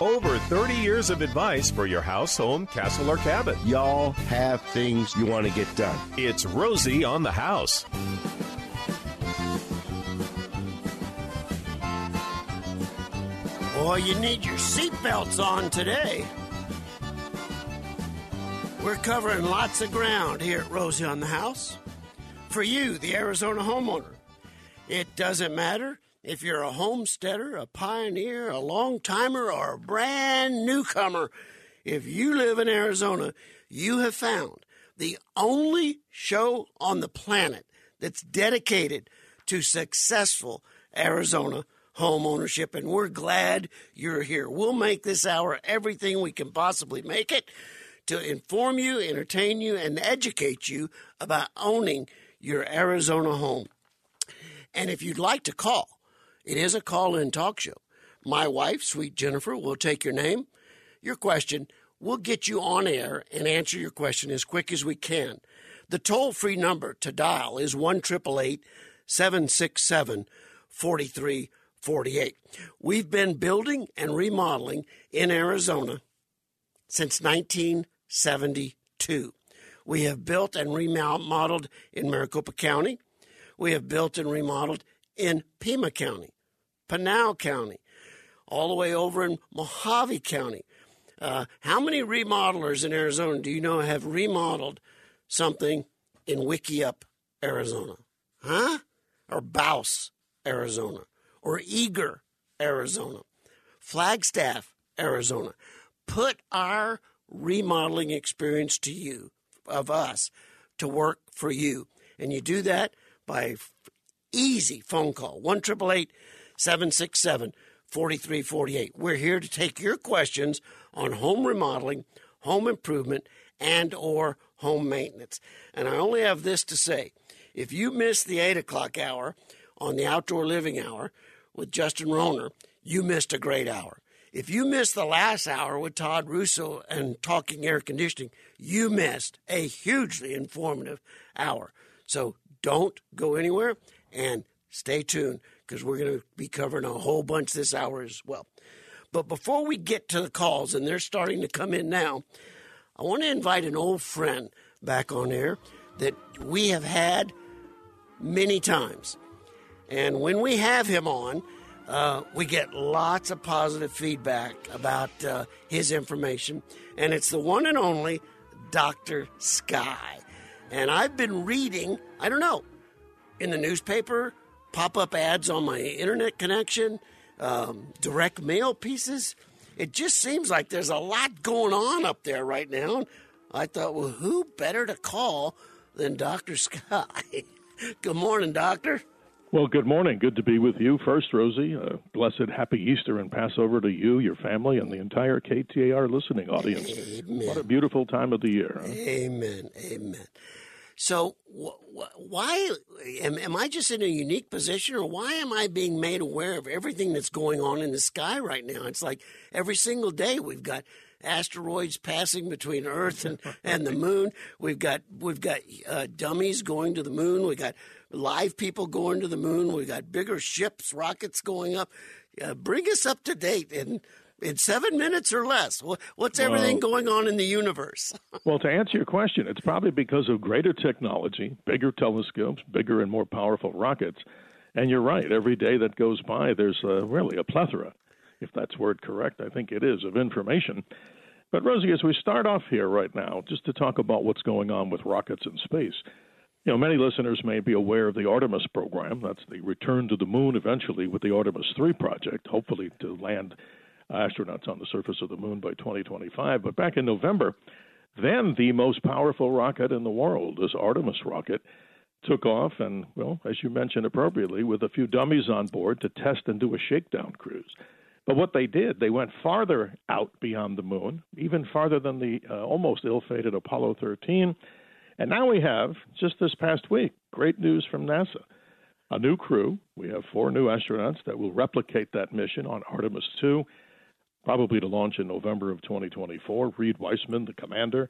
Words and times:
Over 0.00 0.38
30 0.38 0.74
years 0.74 1.10
of 1.10 1.22
advice 1.22 1.72
for 1.72 1.84
your 1.84 2.00
house, 2.00 2.36
home, 2.36 2.68
castle, 2.68 3.10
or 3.10 3.16
cabin. 3.16 3.58
Y'all 3.64 4.12
have 4.12 4.62
things 4.62 5.16
you 5.16 5.26
want 5.26 5.44
to 5.44 5.52
get 5.52 5.74
done. 5.74 5.98
It's 6.16 6.46
Rosie 6.46 7.02
on 7.02 7.24
the 7.24 7.32
house. 7.32 7.84
Boy, 13.74 13.96
you 13.96 14.14
need 14.20 14.44
your 14.44 14.54
seatbelts 14.54 15.44
on 15.44 15.68
today. 15.68 16.24
We're 18.84 18.94
covering 18.96 19.42
lots 19.42 19.80
of 19.80 19.90
ground 19.90 20.40
here 20.40 20.60
at 20.60 20.70
Rosie 20.70 21.06
on 21.06 21.18
the 21.18 21.26
House. 21.26 21.76
For 22.50 22.62
you, 22.62 22.98
the 22.98 23.16
Arizona 23.16 23.62
homeowner, 23.62 24.14
it 24.88 25.16
doesn't 25.16 25.56
matter 25.56 25.98
if 26.28 26.42
you're 26.42 26.62
a 26.62 26.72
homesteader, 26.72 27.56
a 27.56 27.66
pioneer, 27.66 28.50
a 28.50 28.58
long 28.58 29.00
timer, 29.00 29.50
or 29.50 29.74
a 29.74 29.78
brand 29.78 30.66
newcomer. 30.66 31.30
If 31.86 32.06
you 32.06 32.36
live 32.36 32.58
in 32.58 32.68
Arizona, 32.68 33.32
you 33.70 34.00
have 34.00 34.14
found 34.14 34.66
the 34.98 35.16
only 35.34 36.00
show 36.10 36.66
on 36.78 37.00
the 37.00 37.08
planet 37.08 37.64
that's 37.98 38.20
dedicated 38.20 39.08
to 39.46 39.62
successful 39.62 40.62
Arizona 40.94 41.64
home 41.94 42.26
ownership, 42.26 42.74
and 42.74 42.88
we're 42.88 43.08
glad 43.08 43.70
you're 43.94 44.22
here. 44.22 44.50
We'll 44.50 44.74
make 44.74 45.04
this 45.04 45.24
hour 45.24 45.58
everything 45.64 46.20
we 46.20 46.32
can 46.32 46.52
possibly 46.52 47.00
make 47.00 47.32
it 47.32 47.50
to 48.06 48.20
inform 48.20 48.78
you, 48.78 49.00
entertain 49.00 49.62
you, 49.62 49.76
and 49.76 49.98
educate 49.98 50.68
you 50.68 50.90
about 51.20 51.48
owning 51.56 52.06
your 52.38 52.68
Arizona 52.70 53.34
home. 53.34 53.66
And 54.74 54.90
if 54.90 55.02
you'd 55.02 55.18
like 55.18 55.42
to 55.44 55.54
call, 55.54 55.97
it 56.48 56.56
is 56.56 56.74
a 56.74 56.80
call 56.80 57.14
in 57.14 57.30
talk 57.30 57.60
show. 57.60 57.76
My 58.24 58.48
wife, 58.48 58.82
sweet 58.82 59.14
Jennifer, 59.14 59.54
will 59.54 59.76
take 59.76 60.02
your 60.02 60.14
name, 60.14 60.46
your 61.02 61.14
question. 61.14 61.68
We'll 62.00 62.16
get 62.16 62.48
you 62.48 62.62
on 62.62 62.86
air 62.86 63.22
and 63.30 63.46
answer 63.46 63.78
your 63.78 63.90
question 63.90 64.30
as 64.30 64.44
quick 64.44 64.72
as 64.72 64.82
we 64.82 64.94
can. 64.94 65.42
The 65.90 65.98
toll 65.98 66.32
free 66.32 66.56
number 66.56 66.94
to 66.94 67.12
dial 67.12 67.58
is 67.58 67.76
1 67.76 68.02
767 68.02 70.26
4348. 70.70 72.36
We've 72.80 73.10
been 73.10 73.34
building 73.34 73.88
and 73.94 74.16
remodeling 74.16 74.86
in 75.12 75.30
Arizona 75.30 76.00
since 76.88 77.20
1972. 77.20 79.34
We 79.84 80.04
have 80.04 80.24
built 80.24 80.56
and 80.56 80.74
remodeled 80.74 81.68
in 81.92 82.10
Maricopa 82.10 82.52
County. 82.52 82.98
We 83.58 83.72
have 83.72 83.86
built 83.86 84.16
and 84.16 84.30
remodeled 84.30 84.82
in 85.14 85.44
Pima 85.58 85.90
County, 85.90 86.30
Pinal 86.88 87.34
County, 87.34 87.78
all 88.46 88.68
the 88.68 88.74
way 88.74 88.94
over 88.94 89.24
in 89.24 89.38
Mohave 89.54 90.22
County. 90.24 90.62
Uh, 91.20 91.44
how 91.60 91.80
many 91.80 92.02
remodelers 92.02 92.84
in 92.84 92.92
Arizona 92.92 93.38
do 93.38 93.50
you 93.50 93.60
know 93.60 93.80
have 93.80 94.06
remodeled 94.06 94.80
something 95.26 95.84
in 96.26 96.40
Wickiup, 96.40 97.02
Arizona? 97.42 97.96
Huh? 98.42 98.78
Or 99.30 99.40
Bouse, 99.40 100.10
Arizona? 100.46 101.00
Or 101.42 101.60
Eagar, 101.60 102.20
Arizona? 102.60 103.20
Flagstaff, 103.80 104.74
Arizona? 104.98 105.52
Put 106.06 106.40
our 106.50 107.00
remodeling 107.30 108.10
experience 108.10 108.78
to 108.78 108.92
you, 108.92 109.30
of 109.66 109.90
us, 109.90 110.30
to 110.78 110.88
work 110.88 111.18
for 111.32 111.50
you. 111.50 111.88
And 112.18 112.32
you 112.32 112.40
do 112.40 112.62
that 112.62 112.94
by 113.26 113.56
easy 114.32 114.80
phone 114.80 115.12
call 115.12 115.40
1 115.40 115.60
767 116.58 117.52
4348. 117.86 118.92
We're 118.96 119.14
here 119.14 119.40
to 119.40 119.48
take 119.48 119.80
your 119.80 119.96
questions 119.96 120.60
on 120.92 121.12
home 121.12 121.46
remodeling, 121.46 122.04
home 122.40 122.68
improvement, 122.68 123.28
and 123.58 123.94
or 123.94 124.36
home 124.56 124.88
maintenance. 124.88 125.40
And 125.72 125.88
I 125.88 125.96
only 125.96 126.20
have 126.20 126.42
this 126.42 126.64
to 126.64 126.76
say. 126.76 127.12
If 127.54 127.72
you 127.72 127.90
missed 127.90 128.26
the 128.26 128.40
8 128.40 128.56
o'clock 128.56 128.98
hour 128.98 129.36
on 129.78 129.96
the 129.96 130.06
Outdoor 130.06 130.46
Living 130.46 130.78
Hour 130.78 131.12
with 131.54 131.70
Justin 131.70 132.08
Rohner, 132.08 132.50
you 132.82 133.02
missed 133.02 133.32
a 133.32 133.38
great 133.38 133.68
hour. 133.68 134.00
If 134.32 134.50
you 134.50 134.66
missed 134.66 134.94
the 134.94 135.04
last 135.04 135.46
hour 135.46 135.78
with 135.78 135.94
Todd 135.94 136.28
Russo 136.28 136.82
and 136.90 137.20
Talking 137.22 137.64
Air 137.64 137.80
Conditioning, 137.80 138.30
you 138.58 138.90
missed 138.90 139.38
a 139.48 139.66
hugely 139.66 140.34
informative 140.34 141.00
hour. 141.36 141.72
So 142.06 142.34
don't 142.62 143.00
go 143.14 143.36
anywhere 143.36 143.76
and 144.12 144.44
stay 144.70 145.02
tuned 145.02 145.40
because 145.68 145.84
we're 145.84 145.98
going 145.98 146.18
to 146.18 146.24
be 146.36 146.48
covering 146.48 146.86
a 146.86 146.92
whole 146.92 147.22
bunch 147.22 147.52
this 147.52 147.74
hour 147.74 148.02
as 148.02 148.22
well. 148.26 148.46
But 149.12 149.28
before 149.28 149.66
we 149.66 149.76
get 149.76 150.08
to 150.08 150.22
the 150.22 150.30
calls, 150.30 150.74
and 150.74 150.86
they're 150.86 150.98
starting 150.98 151.42
to 151.42 151.48
come 151.48 151.74
in 151.74 151.88
now, 151.88 152.24
I 152.96 153.02
want 153.02 153.22
to 153.22 153.30
invite 153.30 153.64
an 153.64 153.76
old 153.76 154.02
friend 154.02 154.50
back 154.82 155.12
on 155.12 155.30
air 155.30 155.58
that 155.98 156.14
we 156.40 156.68
have 156.68 156.84
had 156.84 157.32
many 158.18 158.60
times. 158.60 159.16
And 159.88 160.20
when 160.20 160.40
we 160.40 160.56
have 160.56 160.86
him 160.86 161.06
on, 161.06 161.42
uh, 161.86 162.22
we 162.34 162.44
get 162.44 162.74
lots 162.74 163.30
of 163.30 163.42
positive 163.42 163.92
feedback 163.92 164.54
about 164.72 165.10
uh, 165.24 165.44
his 165.68 165.92
information. 165.92 166.62
And 166.96 167.14
it's 167.14 167.30
the 167.30 167.38
one 167.38 167.66
and 167.66 167.78
only 167.78 168.20
Dr. 168.70 169.28
Sky. 169.38 170.18
And 170.70 170.90
I've 170.90 171.16
been 171.16 171.44
reading, 171.44 171.98
I 172.20 172.28
don't 172.28 172.40
know, 172.40 172.62
in 173.40 173.50
the 173.50 173.58
newspaper, 173.58 174.34
pop 174.72 174.96
up 174.96 175.14
ads 175.14 175.50
on 175.50 175.64
my 175.64 175.78
internet 175.78 176.38
connection, 176.38 177.00
um, 177.40 177.88
direct 178.00 178.40
mail 178.40 178.74
pieces. 178.74 179.34
It 179.76 179.92
just 179.92 180.16
seems 180.16 180.50
like 180.50 180.68
there's 180.68 180.90
a 180.90 180.98
lot 180.98 181.42
going 181.42 181.72
on 181.72 182.04
up 182.04 182.24
there 182.24 182.44
right 182.44 182.68
now. 182.68 183.06
I 183.52 183.66
thought, 183.66 183.94
well, 183.94 184.08
who 184.08 184.44
better 184.56 184.86
to 184.86 184.94
call 184.94 185.54
than 185.94 186.16
Dr. 186.16 186.56
Sky? 186.56 187.04
good 188.02 188.16
morning, 188.16 188.52
Doctor. 188.52 189.02
Well, 189.50 189.66
good 189.66 189.86
morning. 189.86 190.18
Good 190.18 190.36
to 190.36 190.42
be 190.42 190.58
with 190.58 190.76
you 190.78 190.98
first, 191.06 191.32
Rosie. 191.32 191.74
Uh, 191.74 191.96
blessed 192.12 192.50
happy 192.54 192.76
Easter 192.78 193.18
and 193.18 193.32
Passover 193.32 193.80
to 193.80 193.88
you, 193.88 194.18
your 194.18 194.36
family, 194.36 194.76
and 194.76 194.92
the 194.92 194.98
entire 194.98 195.40
KTAR 195.40 196.10
listening 196.10 196.50
audience. 196.50 196.90
Amen. 196.90 197.46
What 197.46 197.56
a 197.56 197.64
beautiful 197.64 198.04
time 198.04 198.34
of 198.34 198.42
the 198.42 198.50
year. 198.50 198.78
Huh? 198.78 198.88
Amen. 198.88 199.70
Amen. 199.90 200.16
So 201.00 201.36
why 202.16 202.74
am, 203.22 203.38
am 203.38 203.54
I 203.54 203.68
just 203.68 203.92
in 203.92 204.02
a 204.02 204.06
unique 204.06 204.50
position, 204.50 204.96
or 204.96 205.06
why 205.06 205.32
am 205.34 205.52
I 205.52 205.68
being 205.68 206.00
made 206.00 206.20
aware 206.20 206.58
of 206.58 206.66
everything 206.66 207.12
that's 207.12 207.30
going 207.30 207.60
on 207.60 207.80
in 207.80 207.92
the 207.92 208.00
sky 208.00 208.40
right 208.40 208.66
now? 208.66 208.82
It's 208.82 209.00
like 209.00 209.20
every 209.52 209.76
single 209.76 210.10
day 210.10 210.40
we've 210.40 210.62
got 210.62 210.82
asteroids 211.22 211.98
passing 211.98 212.48
between 212.48 212.84
Earth 212.84 213.24
and, 213.24 213.38
and 213.64 213.86
the 213.86 213.92
moon. 213.92 214.32
We've 214.58 214.78
got 214.78 215.02
we've 215.20 215.40
got 215.40 215.60
uh, 215.88 216.08
dummies 216.14 216.62
going 216.62 216.96
to 216.96 217.04
the 217.04 217.10
moon. 217.10 217.46
We 217.46 217.54
got 217.54 217.76
live 218.10 218.56
people 218.56 218.88
going 218.88 219.20
to 219.20 219.28
the 219.28 219.36
moon. 219.36 219.72
We 219.72 219.84
got 219.84 220.10
bigger 220.10 220.40
ships, 220.40 220.92
rockets 220.92 221.40
going 221.40 221.76
up. 221.76 221.92
Uh, 222.42 222.54
bring 222.54 222.86
us 222.86 223.06
up 223.06 223.22
to 223.24 223.36
date 223.36 223.70
and 223.70 224.00
in 224.42 224.56
seven 224.56 224.96
minutes 224.96 225.32
or 225.32 225.46
less? 225.46 225.82
What's 226.16 226.38
everything 226.38 226.78
well, 226.80 226.90
going 226.92 227.08
on 227.08 227.28
in 227.28 227.36
the 227.36 227.44
universe? 227.44 228.12
well, 228.44 228.58
to 228.60 228.68
answer 228.68 228.96
your 228.96 229.06
question, 229.06 229.46
it's 229.46 229.60
probably 229.60 229.90
because 229.90 230.28
of 230.28 230.40
greater 230.40 230.72
technology, 230.72 231.56
bigger 231.66 231.92
telescopes, 231.92 232.62
bigger 232.70 233.02
and 233.02 233.10
more 233.10 233.26
powerful 233.26 233.72
rockets. 233.72 234.18
And 234.74 234.90
you're 234.90 235.02
right, 235.02 235.30
every 235.30 235.56
day 235.56 235.76
that 235.78 235.96
goes 235.96 236.20
by, 236.22 236.54
there's 236.54 236.78
uh, 236.84 237.04
really 237.06 237.36
a 237.36 237.44
plethora, 237.44 237.92
if 238.40 238.50
that's 238.54 238.78
word 238.78 239.02
correct, 239.02 239.40
I 239.40 239.48
think 239.48 239.72
it 239.72 239.82
is, 239.82 240.04
of 240.04 240.16
information. 240.16 240.84
But, 241.50 241.64
Rosie, 241.64 241.92
as 241.92 242.02
we 242.02 242.14
start 242.20 242.46
off 242.46 242.62
here 242.70 242.88
right 242.88 243.12
now, 243.14 243.42
just 243.48 243.64
to 243.64 243.72
talk 243.72 243.98
about 243.98 244.24
what's 244.24 244.42
going 244.42 244.70
on 244.70 244.90
with 244.90 245.00
rockets 245.06 245.42
in 245.46 245.56
space, 245.64 245.94
you 246.64 246.72
know, 246.72 246.78
many 246.78 246.96
listeners 246.96 247.40
may 247.42 247.60
be 247.60 247.72
aware 247.72 248.08
of 248.08 248.14
the 248.14 248.28
Artemis 248.28 248.66
program. 248.74 249.22
That's 249.24 249.40
the 249.48 249.60
return 249.62 250.08
to 250.08 250.16
the 250.16 250.26
moon 250.26 250.54
eventually 250.54 251.06
with 251.06 251.22
the 251.22 251.34
Artemis 251.34 251.64
3 251.76 251.94
project, 251.94 252.46
hopefully 252.46 252.90
to 253.00 253.16
land 253.16 253.54
astronauts 254.10 254.68
on 254.68 254.78
the 254.78 254.86
surface 254.90 255.16
of 255.22 255.28
the 255.28 255.36
moon 255.36 255.60
by 255.60 255.70
2025. 255.74 256.62
But 256.62 256.76
back 256.76 256.96
in 256.96 257.04
November, 257.04 257.54
then 258.20 258.54
the 258.56 258.72
most 258.72 259.02
powerful 259.02 259.50
rocket 259.50 259.92
in 259.92 260.04
the 260.04 260.10
world, 260.10 260.58
this 260.60 260.74
Artemis 260.78 261.24
rocket, 261.24 261.62
took 262.24 262.44
off 262.46 262.72
and, 262.80 263.06
well, 263.14 263.40
as 263.44 263.62
you 263.62 263.70
mentioned 263.70 264.06
appropriately, 264.06 264.64
with 264.64 264.82
a 264.82 264.88
few 264.88 265.06
dummies 265.06 265.48
on 265.48 265.66
board 265.66 266.00
to 266.00 266.08
test 266.08 266.42
and 266.46 266.58
do 266.58 266.74
a 266.74 266.78
shakedown 266.78 267.32
cruise. 267.38 267.72
But 268.26 268.36
what 268.36 268.52
they 268.52 268.66
did, 268.66 269.00
they 269.00 269.10
went 269.10 269.30
farther 269.42 269.94
out 270.08 270.32
beyond 270.40 270.76
the 270.76 270.82
moon, 270.82 271.22
even 271.36 271.66
farther 271.72 272.00
than 272.00 272.18
the 272.18 272.40
uh, 272.50 272.64
almost 272.64 273.04
ill 273.04 273.22
fated 273.26 273.54
Apollo 273.54 273.96
13. 274.00 274.54
And 275.18 275.30
now 275.30 275.46
we 275.46 275.60
have, 275.60 275.94
just 276.18 276.34
this 276.38 276.54
past 276.54 276.90
week, 276.90 277.12
great 277.32 277.58
news 277.58 277.86
from 277.90 278.06
NASA. 278.06 278.42
A 279.10 279.18
new 279.18 279.36
crew. 279.36 279.78
We 279.96 280.10
have 280.10 280.24
four 280.30 280.50
new 280.50 280.66
astronauts 280.66 281.24
that 281.24 281.38
will 281.38 281.52
replicate 281.52 282.12
that 282.12 282.32
mission 282.32 282.66
on 282.66 282.82
Artemis 282.90 283.24
2 283.40 283.64
probably 284.48 284.80
to 284.80 284.86
launch 284.86 285.18
in 285.18 285.28
November 285.28 285.70
of 285.70 285.82
2024. 285.82 286.72
Reid 286.78 286.96
Wiseman, 286.96 287.44
the 287.44 287.52
commander, 287.52 288.08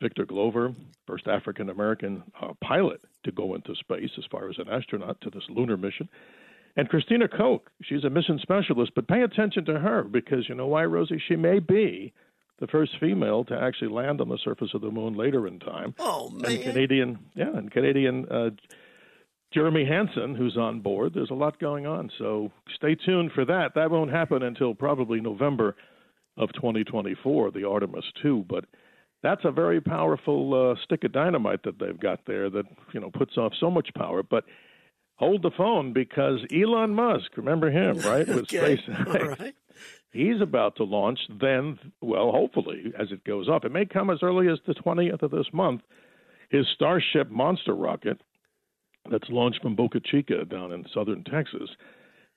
Victor 0.00 0.24
Glover, 0.24 0.72
first 1.04 1.26
African 1.26 1.68
American 1.68 2.22
uh, 2.40 2.52
pilot 2.62 3.00
to 3.24 3.32
go 3.32 3.56
into 3.56 3.74
space 3.74 4.10
as 4.16 4.22
far 4.30 4.48
as 4.48 4.54
an 4.58 4.68
astronaut 4.68 5.20
to 5.22 5.30
this 5.30 5.42
lunar 5.48 5.76
mission. 5.76 6.08
And 6.76 6.88
Christina 6.88 7.26
Koch, 7.26 7.68
she's 7.82 8.04
a 8.04 8.08
mission 8.08 8.38
specialist, 8.40 8.92
but 8.94 9.08
pay 9.08 9.22
attention 9.22 9.64
to 9.64 9.80
her 9.80 10.04
because 10.04 10.48
you 10.48 10.54
know 10.54 10.68
why, 10.68 10.84
Rosie? 10.84 11.20
She 11.26 11.34
may 11.34 11.58
be 11.58 12.12
the 12.60 12.68
first 12.68 12.92
female 13.00 13.42
to 13.46 13.60
actually 13.60 13.90
land 13.90 14.20
on 14.20 14.28
the 14.28 14.38
surface 14.44 14.70
of 14.74 14.82
the 14.82 14.92
moon 14.92 15.14
later 15.14 15.48
in 15.48 15.58
time. 15.58 15.96
Oh 15.98 16.30
man! 16.30 16.52
And 16.52 16.62
Canadian, 16.62 17.18
yeah, 17.34 17.50
and 17.52 17.68
Canadian 17.68 18.28
uh, 18.30 18.50
Jeremy 19.52 19.84
Hansen, 19.84 20.34
who's 20.34 20.56
on 20.56 20.80
board. 20.80 21.12
There's 21.14 21.30
a 21.30 21.34
lot 21.34 21.58
going 21.58 21.86
on, 21.86 22.10
so 22.18 22.52
stay 22.76 22.94
tuned 22.94 23.32
for 23.32 23.44
that. 23.44 23.74
That 23.74 23.90
won't 23.90 24.10
happen 24.10 24.42
until 24.42 24.74
probably 24.74 25.20
November 25.20 25.76
of 26.36 26.52
2024, 26.54 27.50
the 27.50 27.68
Artemis 27.68 28.04
2. 28.22 28.44
But 28.48 28.66
that's 29.22 29.44
a 29.44 29.50
very 29.50 29.80
powerful 29.80 30.72
uh, 30.72 30.82
stick 30.84 31.04
of 31.04 31.12
dynamite 31.12 31.64
that 31.64 31.78
they've 31.78 31.98
got 31.98 32.20
there 32.26 32.48
that 32.50 32.64
you 32.94 33.00
know 33.00 33.10
puts 33.10 33.36
off 33.36 33.52
so 33.58 33.70
much 33.70 33.88
power. 33.96 34.22
But 34.22 34.44
hold 35.16 35.42
the 35.42 35.50
phone 35.56 35.92
because 35.92 36.38
Elon 36.54 36.94
Musk, 36.94 37.36
remember 37.36 37.70
him, 37.70 37.98
right? 38.04 38.26
With 38.26 38.44
okay. 38.44 38.76
SpaceX. 38.76 39.38
Right. 39.38 39.54
He's 40.12 40.40
about 40.40 40.76
to 40.76 40.84
launch 40.84 41.20
then, 41.40 41.78
well, 42.00 42.32
hopefully, 42.32 42.92
as 42.98 43.12
it 43.12 43.22
goes 43.22 43.48
up. 43.48 43.64
It 43.64 43.70
may 43.70 43.86
come 43.86 44.10
as 44.10 44.18
early 44.22 44.48
as 44.48 44.58
the 44.66 44.74
20th 44.74 45.22
of 45.22 45.30
this 45.30 45.46
month. 45.52 45.82
His 46.50 46.66
Starship 46.74 47.30
monster 47.30 47.74
rocket 47.76 48.20
that's 49.10 49.28
launched 49.28 49.62
from 49.62 49.74
Boca 49.74 50.00
Chica 50.00 50.44
down 50.44 50.72
in 50.72 50.84
southern 50.92 51.24
Texas, 51.24 51.70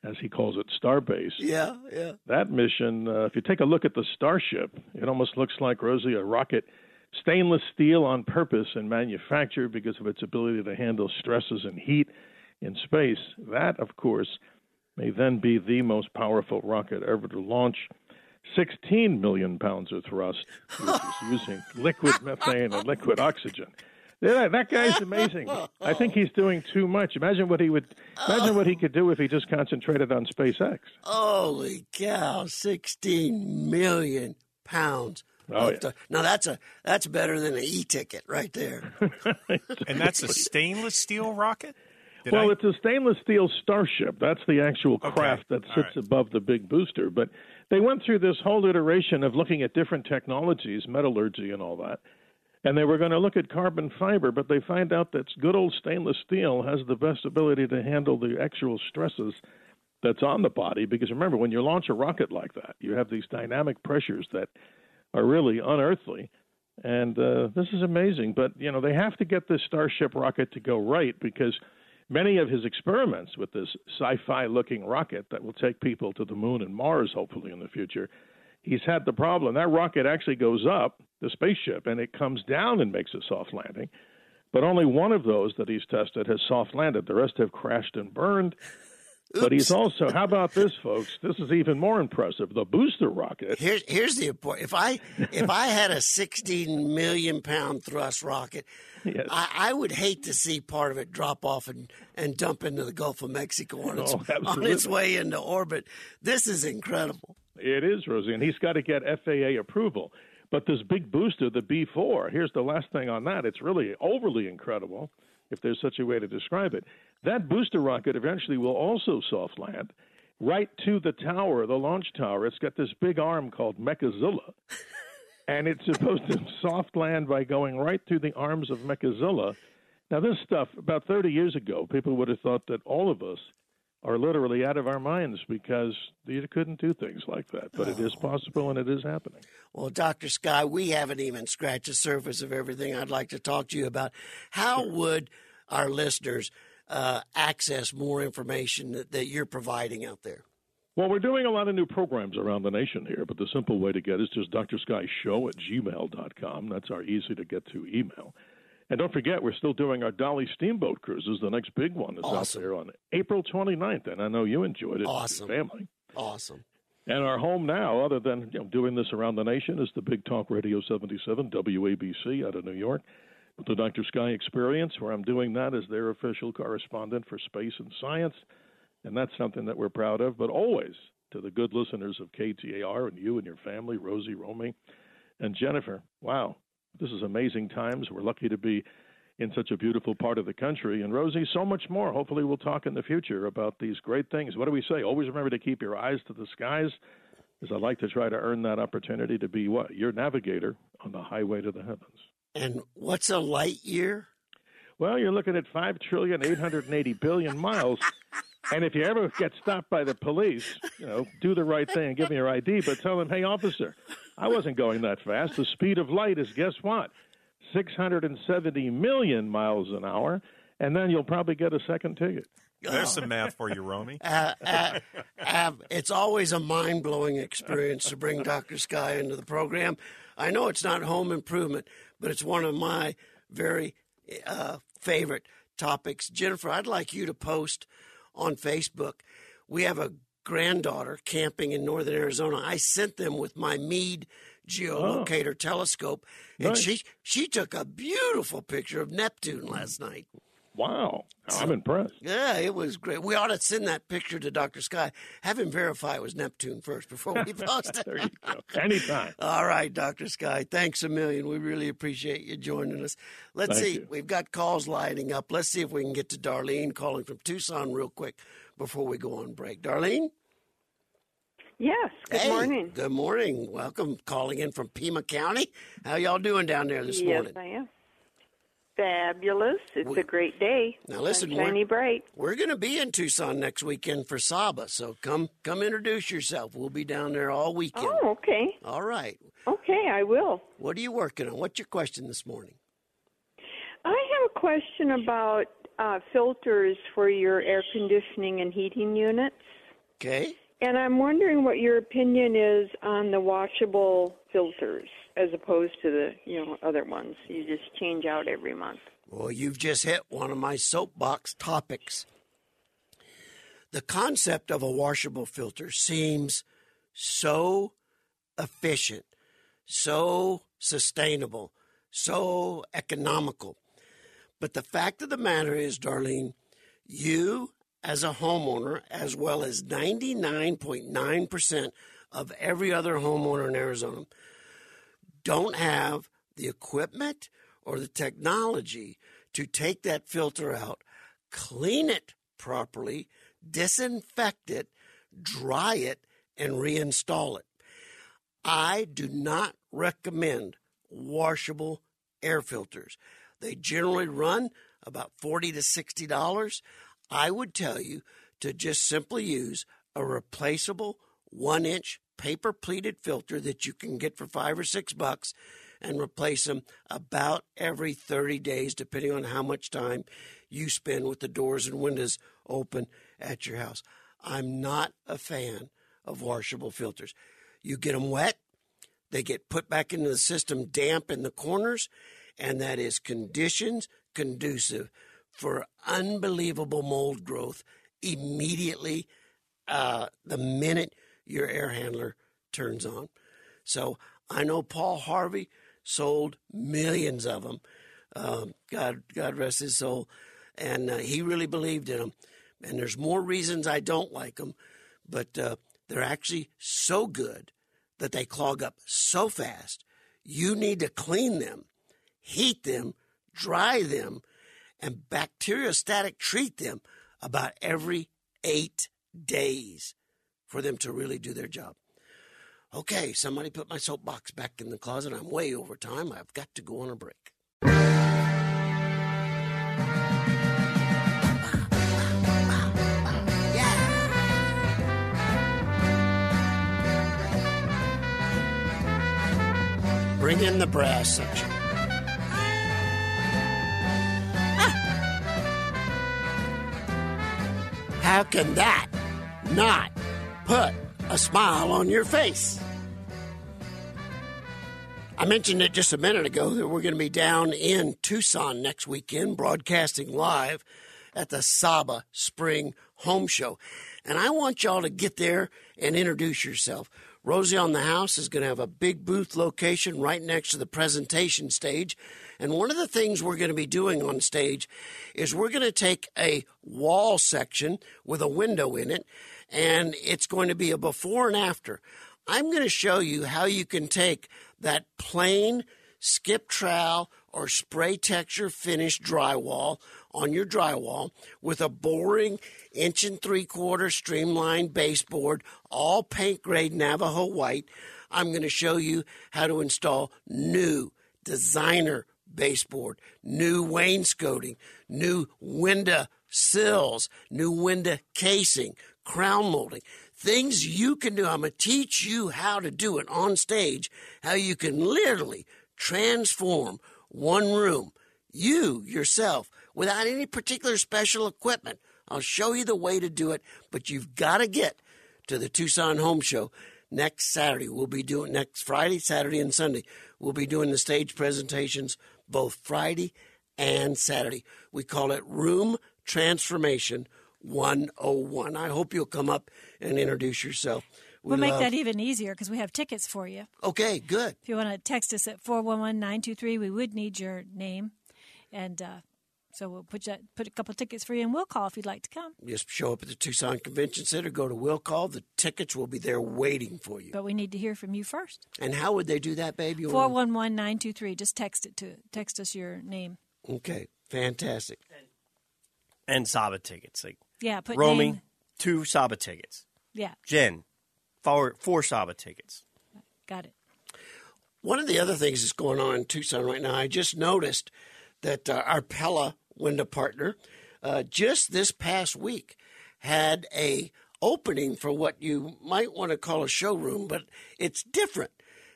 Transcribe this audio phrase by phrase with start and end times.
[0.04, 1.32] as he calls it, Starbase.
[1.38, 2.12] Yeah, yeah.
[2.26, 5.82] That mission, uh, if you take a look at the Starship, it almost looks like,
[5.82, 6.64] Rosie, a rocket
[7.20, 12.08] stainless steel on purpose and manufactured because of its ability to handle stresses and heat
[12.60, 13.18] in space.
[13.50, 14.38] That, of course,
[14.96, 17.76] may then be the most powerful rocket ever to launch.
[18.56, 20.44] 16 million pounds of thrust,
[20.78, 21.00] which is
[21.30, 23.66] using liquid methane and liquid oxygen.
[24.24, 25.50] Yeah, that guy's amazing.
[25.82, 27.14] I think he's doing too much.
[27.14, 27.94] Imagine what he would
[28.26, 30.78] imagine what he could do if he just concentrated on SpaceX.
[31.02, 32.46] Holy cow!
[32.48, 34.34] Sixteen million
[34.64, 35.24] pounds.
[35.52, 35.76] Oh, yeah.
[35.78, 38.94] The, now that's a that's better than an e-ticket right there.
[39.86, 41.76] and that's a stainless steel rocket.
[42.24, 42.52] Did well, I...
[42.52, 44.16] it's a stainless steel Starship.
[44.18, 45.60] That's the actual craft okay.
[45.60, 46.04] that sits right.
[46.06, 47.10] above the big booster.
[47.10, 47.28] But
[47.70, 52.00] they went through this whole iteration of looking at different technologies, metallurgy, and all that
[52.64, 55.54] and they were going to look at carbon fiber, but they find out that good
[55.54, 59.34] old stainless steel has the best ability to handle the actual stresses
[60.02, 60.86] that's on the body.
[60.86, 64.48] Because remember, when you launch a rocket like that, you have these dynamic pressures that
[65.12, 66.30] are really unearthly.
[66.82, 68.32] And uh, this is amazing.
[68.34, 71.54] But, you know, they have to get this Starship rocket to go right because
[72.08, 73.68] many of his experiments with this
[73.98, 77.60] sci fi looking rocket that will take people to the moon and Mars, hopefully, in
[77.60, 78.08] the future,
[78.62, 79.54] he's had the problem.
[79.54, 83.52] That rocket actually goes up, the spaceship, and it comes down and makes a soft
[83.54, 83.88] landing.
[84.52, 87.06] But only one of those that he's tested has soft landed.
[87.06, 88.54] The rest have crashed and burned.
[88.54, 88.62] Oops.
[89.40, 91.18] But he's also, how about this, folks?
[91.20, 92.54] This is even more impressive.
[92.54, 93.58] The booster rocket.
[93.58, 94.66] Here's here's the important.
[94.66, 95.00] If I
[95.32, 98.64] if I had a 16 million pound thrust rocket,
[99.04, 99.26] yes.
[99.28, 102.84] I, I, would hate to see part of it drop off and, and dump into
[102.84, 105.88] the Gulf of Mexico on its, oh, on its way into orbit.
[106.22, 107.36] This is incredible.
[107.56, 110.12] It is, Rosie, and he's got to get FAA approval.
[110.54, 113.44] But this big booster, the B4, here's the last thing on that.
[113.44, 115.10] It's really overly incredible,
[115.50, 116.84] if there's such a way to describe it.
[117.24, 119.92] That booster rocket eventually will also soft land
[120.38, 122.46] right to the tower, the launch tower.
[122.46, 124.52] It's got this big arm called Mechazilla.
[125.48, 129.56] and it's supposed to soft land by going right through the arms of Mechazilla.
[130.12, 133.40] Now, this stuff, about 30 years ago, people would have thought that all of us
[134.04, 135.94] are literally out of our minds because
[136.26, 137.72] you couldn't do things like that.
[137.72, 137.90] But oh.
[137.92, 139.40] it is possible and it is happening.
[139.72, 140.28] Well, Dr.
[140.28, 143.86] Sky, we haven't even scratched the surface of everything I'd like to talk to you
[143.86, 144.12] about.
[144.50, 144.92] How sure.
[144.92, 145.30] would
[145.70, 146.50] our listeners
[146.88, 150.44] uh, access more information that, that you're providing out there?
[150.96, 153.80] Well, we're doing a lot of new programs around the nation here, but the simple
[153.80, 156.68] way to get is just Doctor Sky drsky.show at gmail.com.
[156.68, 158.34] That's our easy to get to email.
[158.90, 161.38] And don't forget, we're still doing our Dolly Steamboat cruises.
[161.40, 162.60] The next big one is awesome.
[162.60, 165.48] out there on April 29th, and I know you enjoyed it awesome.
[165.48, 165.88] your family.
[166.14, 166.64] Awesome.
[167.06, 170.02] And our home now, other than you know, doing this around the nation, is the
[170.02, 173.02] Big Talk Radio 77 WABC out of New York.
[173.56, 174.02] With the Dr.
[174.04, 178.34] Sky Experience, where I'm doing that as their official correspondent for space and science.
[179.04, 180.36] And that's something that we're proud of.
[180.36, 180.94] But always
[181.30, 184.74] to the good listeners of KTAR and you and your family, Rosie, Romy,
[185.40, 186.02] and Jennifer.
[186.20, 186.56] Wow,
[187.00, 188.10] this is amazing times.
[188.10, 188.84] We're lucky to be
[189.38, 191.02] in such a beautiful part of the country.
[191.02, 192.12] And Rosie, so much more.
[192.12, 194.56] Hopefully, we'll talk in the future about these great things.
[194.56, 195.02] What do we say?
[195.02, 196.90] Always remember to keep your eyes to the skies,
[197.62, 199.94] as I like to try to earn that opportunity to be what?
[199.94, 202.18] Your navigator on the highway to the heavens.
[202.54, 204.28] And what's a light year?
[204.98, 207.98] Well, you're looking at five trillion eight hundred and eighty billion miles.
[208.72, 210.64] And if you ever get stopped by the police,
[210.98, 213.42] you know, do the right thing and give me your ID, but tell them, hey,
[213.42, 213.94] officer,
[214.36, 215.56] I wasn't going that fast.
[215.56, 217.10] The speed of light is, guess what?
[217.72, 220.42] 670 million miles an hour,
[220.80, 222.46] and then you'll probably get a second ticket.
[222.82, 224.18] There's some math for you, Romy.
[224.24, 224.98] Uh, uh,
[225.44, 228.78] uh, it's always a mind blowing experience to bring Dr.
[228.78, 229.96] Sky into the program.
[230.36, 231.86] I know it's not home improvement,
[232.20, 233.14] but it's one of my
[233.50, 233.94] very
[234.46, 236.28] uh, favorite topics.
[236.28, 237.86] Jennifer, I'd like you to post
[238.34, 239.20] on Facebook.
[239.68, 240.12] We have a
[240.44, 242.62] granddaughter camping in northern Arizona.
[242.64, 244.68] I sent them with my Meade oh.
[244.68, 245.54] geolocator oh.
[245.54, 246.26] telescope,
[246.58, 246.80] and nice.
[246.80, 250.26] she she took a beautiful picture of Neptune last night.
[250.76, 252.14] Wow, Oh, I'm impressed.
[252.22, 253.22] Yeah, it was great.
[253.22, 254.80] We ought to send that picture to Dr.
[254.80, 255.12] Sky.
[255.42, 258.06] Have him verify it was Neptune first before we post it.
[258.06, 258.60] there you go.
[258.80, 259.34] Anytime.
[259.38, 260.26] All right, Dr.
[260.28, 260.64] Sky.
[260.70, 261.46] Thanks a million.
[261.48, 263.14] We really appreciate you joining us.
[263.52, 263.92] Let's Thank see.
[263.94, 264.06] you.
[264.08, 265.52] We've got calls lining up.
[265.52, 268.38] Let's see if we can get to Darlene calling from Tucson real quick
[268.78, 269.82] before we go on break.
[269.82, 270.30] Darlene?
[271.78, 272.10] Yes.
[272.30, 272.92] Good Hey, morning.
[272.94, 273.70] Good morning.
[273.70, 274.18] Welcome.
[274.26, 275.70] Calling in from Pima County.
[276.04, 277.52] How y'all doing down there this yes, morning?
[277.56, 277.88] I am.
[278.96, 279.80] Fabulous.
[279.96, 280.96] It's We- a great day.
[281.08, 282.24] Now listen, Sunshiny we're- bright.
[282.36, 286.76] We're going to be in Tucson next weekend for SAHBA, so come come introduce yourself.
[286.76, 288.06] We'll be down there all weekend.
[288.22, 288.76] Oh, okay.
[288.84, 289.36] All right.
[289.66, 290.62] Okay, I will.
[290.78, 291.56] What are you working on?
[291.56, 292.74] What's your question this morning?
[294.04, 295.66] I have a question about
[295.98, 299.56] uh, filters for your air conditioning and heating units.
[300.16, 300.54] Okay.
[300.80, 306.30] And I'm wondering what your opinion is on the washable filters as opposed to the,
[306.44, 309.00] you know, other ones you just change out every month.
[309.28, 312.26] Well, you've just hit one of my soapbox topics.
[313.90, 316.64] The concept of a washable filter seems
[317.12, 317.92] so
[318.58, 319.24] efficient,
[319.86, 321.72] so sustainable,
[322.10, 323.76] so economical.
[324.64, 326.54] But the fact of the matter is, Darlene,
[327.04, 331.90] you as a homeowner, as well as 99.9%
[332.32, 334.24] of every other homeowner in Arizona,
[335.44, 337.50] don't have the equipment
[337.84, 339.18] or the technology
[339.52, 341.02] to take that filter out,
[341.50, 343.28] clean it properly,
[343.70, 344.88] disinfect it,
[345.42, 346.24] dry it,
[346.56, 347.66] and reinstall it.
[348.64, 350.78] I do not recommend
[351.10, 352.00] washable
[352.42, 353.18] air filters.
[353.60, 354.70] They generally run
[355.02, 356.82] about 40 to 60 dollars.
[357.30, 358.22] I would tell you
[358.60, 361.18] to just simply use a replaceable
[361.54, 365.54] 1-inch paper pleated filter that you can get for 5 or 6 bucks
[366.00, 370.24] and replace them about every 30 days depending on how much time
[370.68, 373.06] you spend with the doors and windows open
[373.40, 374.02] at your house.
[374.42, 375.88] I'm not a fan
[376.24, 377.34] of washable filters.
[377.82, 378.58] You get them wet,
[379.30, 382.08] they get put back into the system damp in the corners,
[382.58, 385.10] and that is conditions conducive
[385.50, 387.84] for unbelievable mold growth
[388.22, 389.26] immediately
[389.86, 391.14] uh, the minute
[391.46, 392.36] your air handler
[392.72, 393.28] turns on.
[393.84, 394.18] So
[394.50, 395.68] I know Paul Harvey
[396.02, 397.80] sold millions of them.
[398.36, 400.28] Um, God, God rest his soul,
[400.76, 402.32] and uh, he really believed in them.
[402.82, 404.74] And there's more reasons I don't like them,
[405.28, 405.76] but uh,
[406.08, 407.72] they're actually so good
[408.18, 410.04] that they clog up so fast.
[410.44, 411.84] You need to clean them,
[412.44, 413.14] heat them,
[413.54, 414.40] dry them,
[415.00, 417.00] and bacteriostatic treat them
[417.40, 418.28] about every
[418.62, 419.08] eight
[419.44, 420.14] days
[420.66, 421.94] for them to really do their job.
[422.94, 425.32] Okay, somebody put my soapbox back in the closet.
[425.32, 426.30] I'm way over time.
[426.30, 427.34] I've got to go on a break.
[440.38, 441.73] Bring in the brass section.
[448.24, 449.06] How can that
[449.72, 450.10] not
[450.64, 450.94] put
[451.28, 452.80] a smile on your face?
[455.36, 458.80] I mentioned it just a minute ago that we're going to be down in Tucson
[458.80, 460.82] next weekend, broadcasting live
[461.34, 463.78] at the SAHBA Spring Home Show.
[464.24, 467.10] And I want y'all to get there and introduce yourself.
[467.46, 470.78] Rosie on the House is going to have a big booth location right next to
[470.78, 472.16] the presentation stage.
[472.58, 474.88] And one of the things we're going to be doing on stage
[475.34, 479.26] is we're going to take a wall section with a window in it,
[479.70, 482.00] and it's going to be a before and after.
[482.48, 484.48] I'm going to show you how you can take
[484.80, 485.84] that plain
[486.24, 489.98] skip trowel or spray texture finish drywall
[490.32, 492.58] on your drywall with a boring
[492.92, 497.84] inch and three quarter streamlined baseboard, all paint grade Navajo white.
[498.30, 501.12] I'm going to show you how to install new
[501.44, 504.76] designer baseboard, new wainscoting,
[505.08, 510.00] new window sills, new window casing, crown molding.
[510.34, 511.46] Things you can do.
[511.46, 514.10] I'm going to teach you how to do it on stage,
[514.42, 518.12] how you can literally transform one room,
[518.52, 521.98] you yourself, without any particular special equipment.
[522.28, 525.00] I'll show you the way to do it, but you've got to get
[525.46, 526.70] to the Tucson Home Show
[527.10, 527.88] next Saturday.
[527.88, 530.04] We'll be doing next Friday, Saturday, and Sunday.
[530.38, 532.16] We'll be doing the stage presentations
[532.48, 533.32] both Friday
[533.78, 534.64] and Saturday.
[534.92, 537.26] We call it Room Transformation
[537.60, 538.76] 101.
[538.76, 539.70] I hope you'll come up
[540.00, 541.04] and introduce yourself.
[541.44, 543.66] We We'll make love- that even easier because we have tickets for you.
[543.82, 544.56] Okay, good.
[544.62, 548.12] If you want to text us at 411 923, we would need your name
[548.72, 549.20] and uh,
[549.72, 552.06] So we'll put you, put a couple tickets for you, and we'll call if you'd
[552.06, 552.54] like to come.
[552.64, 555.26] Just show up at the Tucson Convention Center, go to Will Call.
[555.28, 557.30] The tickets will be there waiting for you.
[557.32, 558.66] But we need to hear from you first.
[558.80, 560.04] And how would they do that, baby?
[560.04, 561.34] Four one one nine two three.
[561.34, 563.36] Just text it to text us your name.
[563.68, 565.00] Okay, fantastic.
[566.26, 567.22] And SAHBA tickets.
[567.24, 568.40] Like Yeah, put Romy, name.
[568.78, 569.84] two SAHBA tickets.
[570.14, 570.84] Yeah, Jen,
[571.44, 572.84] four, four SAHBA tickets.
[573.46, 573.74] got it.
[574.80, 577.90] One of the other things that's going on in Tucson right now, I just noticed
[578.42, 580.56] that uh, our Pella window partner
[581.02, 582.76] uh, just this past week
[583.20, 584.10] had a
[584.42, 587.42] opening for what you might want to call a showroom, but
[587.78, 588.50] it's different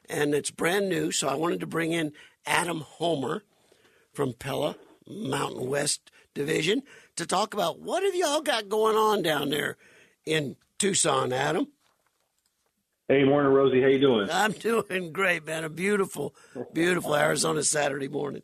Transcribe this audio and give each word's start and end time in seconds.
and 0.08 0.34
it's 0.34 0.50
brand 0.50 0.88
new. 0.88 1.10
So 1.10 1.28
I 1.28 1.34
wanted 1.34 1.60
to 1.60 1.66
bring 1.66 1.92
in 1.92 2.12
Adam 2.44 2.80
Homer 2.80 3.44
from 4.12 4.34
Pella 4.34 4.76
Mountain 5.06 5.68
West 5.68 6.10
Division 6.34 6.82
to 7.16 7.26
talk 7.26 7.54
about 7.54 7.80
what 7.80 8.02
have 8.02 8.14
y'all 8.14 8.42
got 8.42 8.68
going 8.68 8.96
on 8.96 9.22
down 9.22 9.50
there 9.50 9.76
in 10.26 10.56
Tucson, 10.78 11.32
Adam. 11.32 11.68
Hey, 13.10 13.24
morning, 13.24 13.54
Rosie. 13.54 13.80
How 13.80 13.88
you 13.88 14.00
doing? 14.00 14.28
I'm 14.30 14.52
doing 14.60 15.12
great, 15.14 15.46
man. 15.46 15.64
A 15.64 15.70
beautiful, 15.70 16.34
beautiful 16.74 17.16
Arizona 17.16 17.62
Saturday 17.62 18.06
morning. 18.06 18.42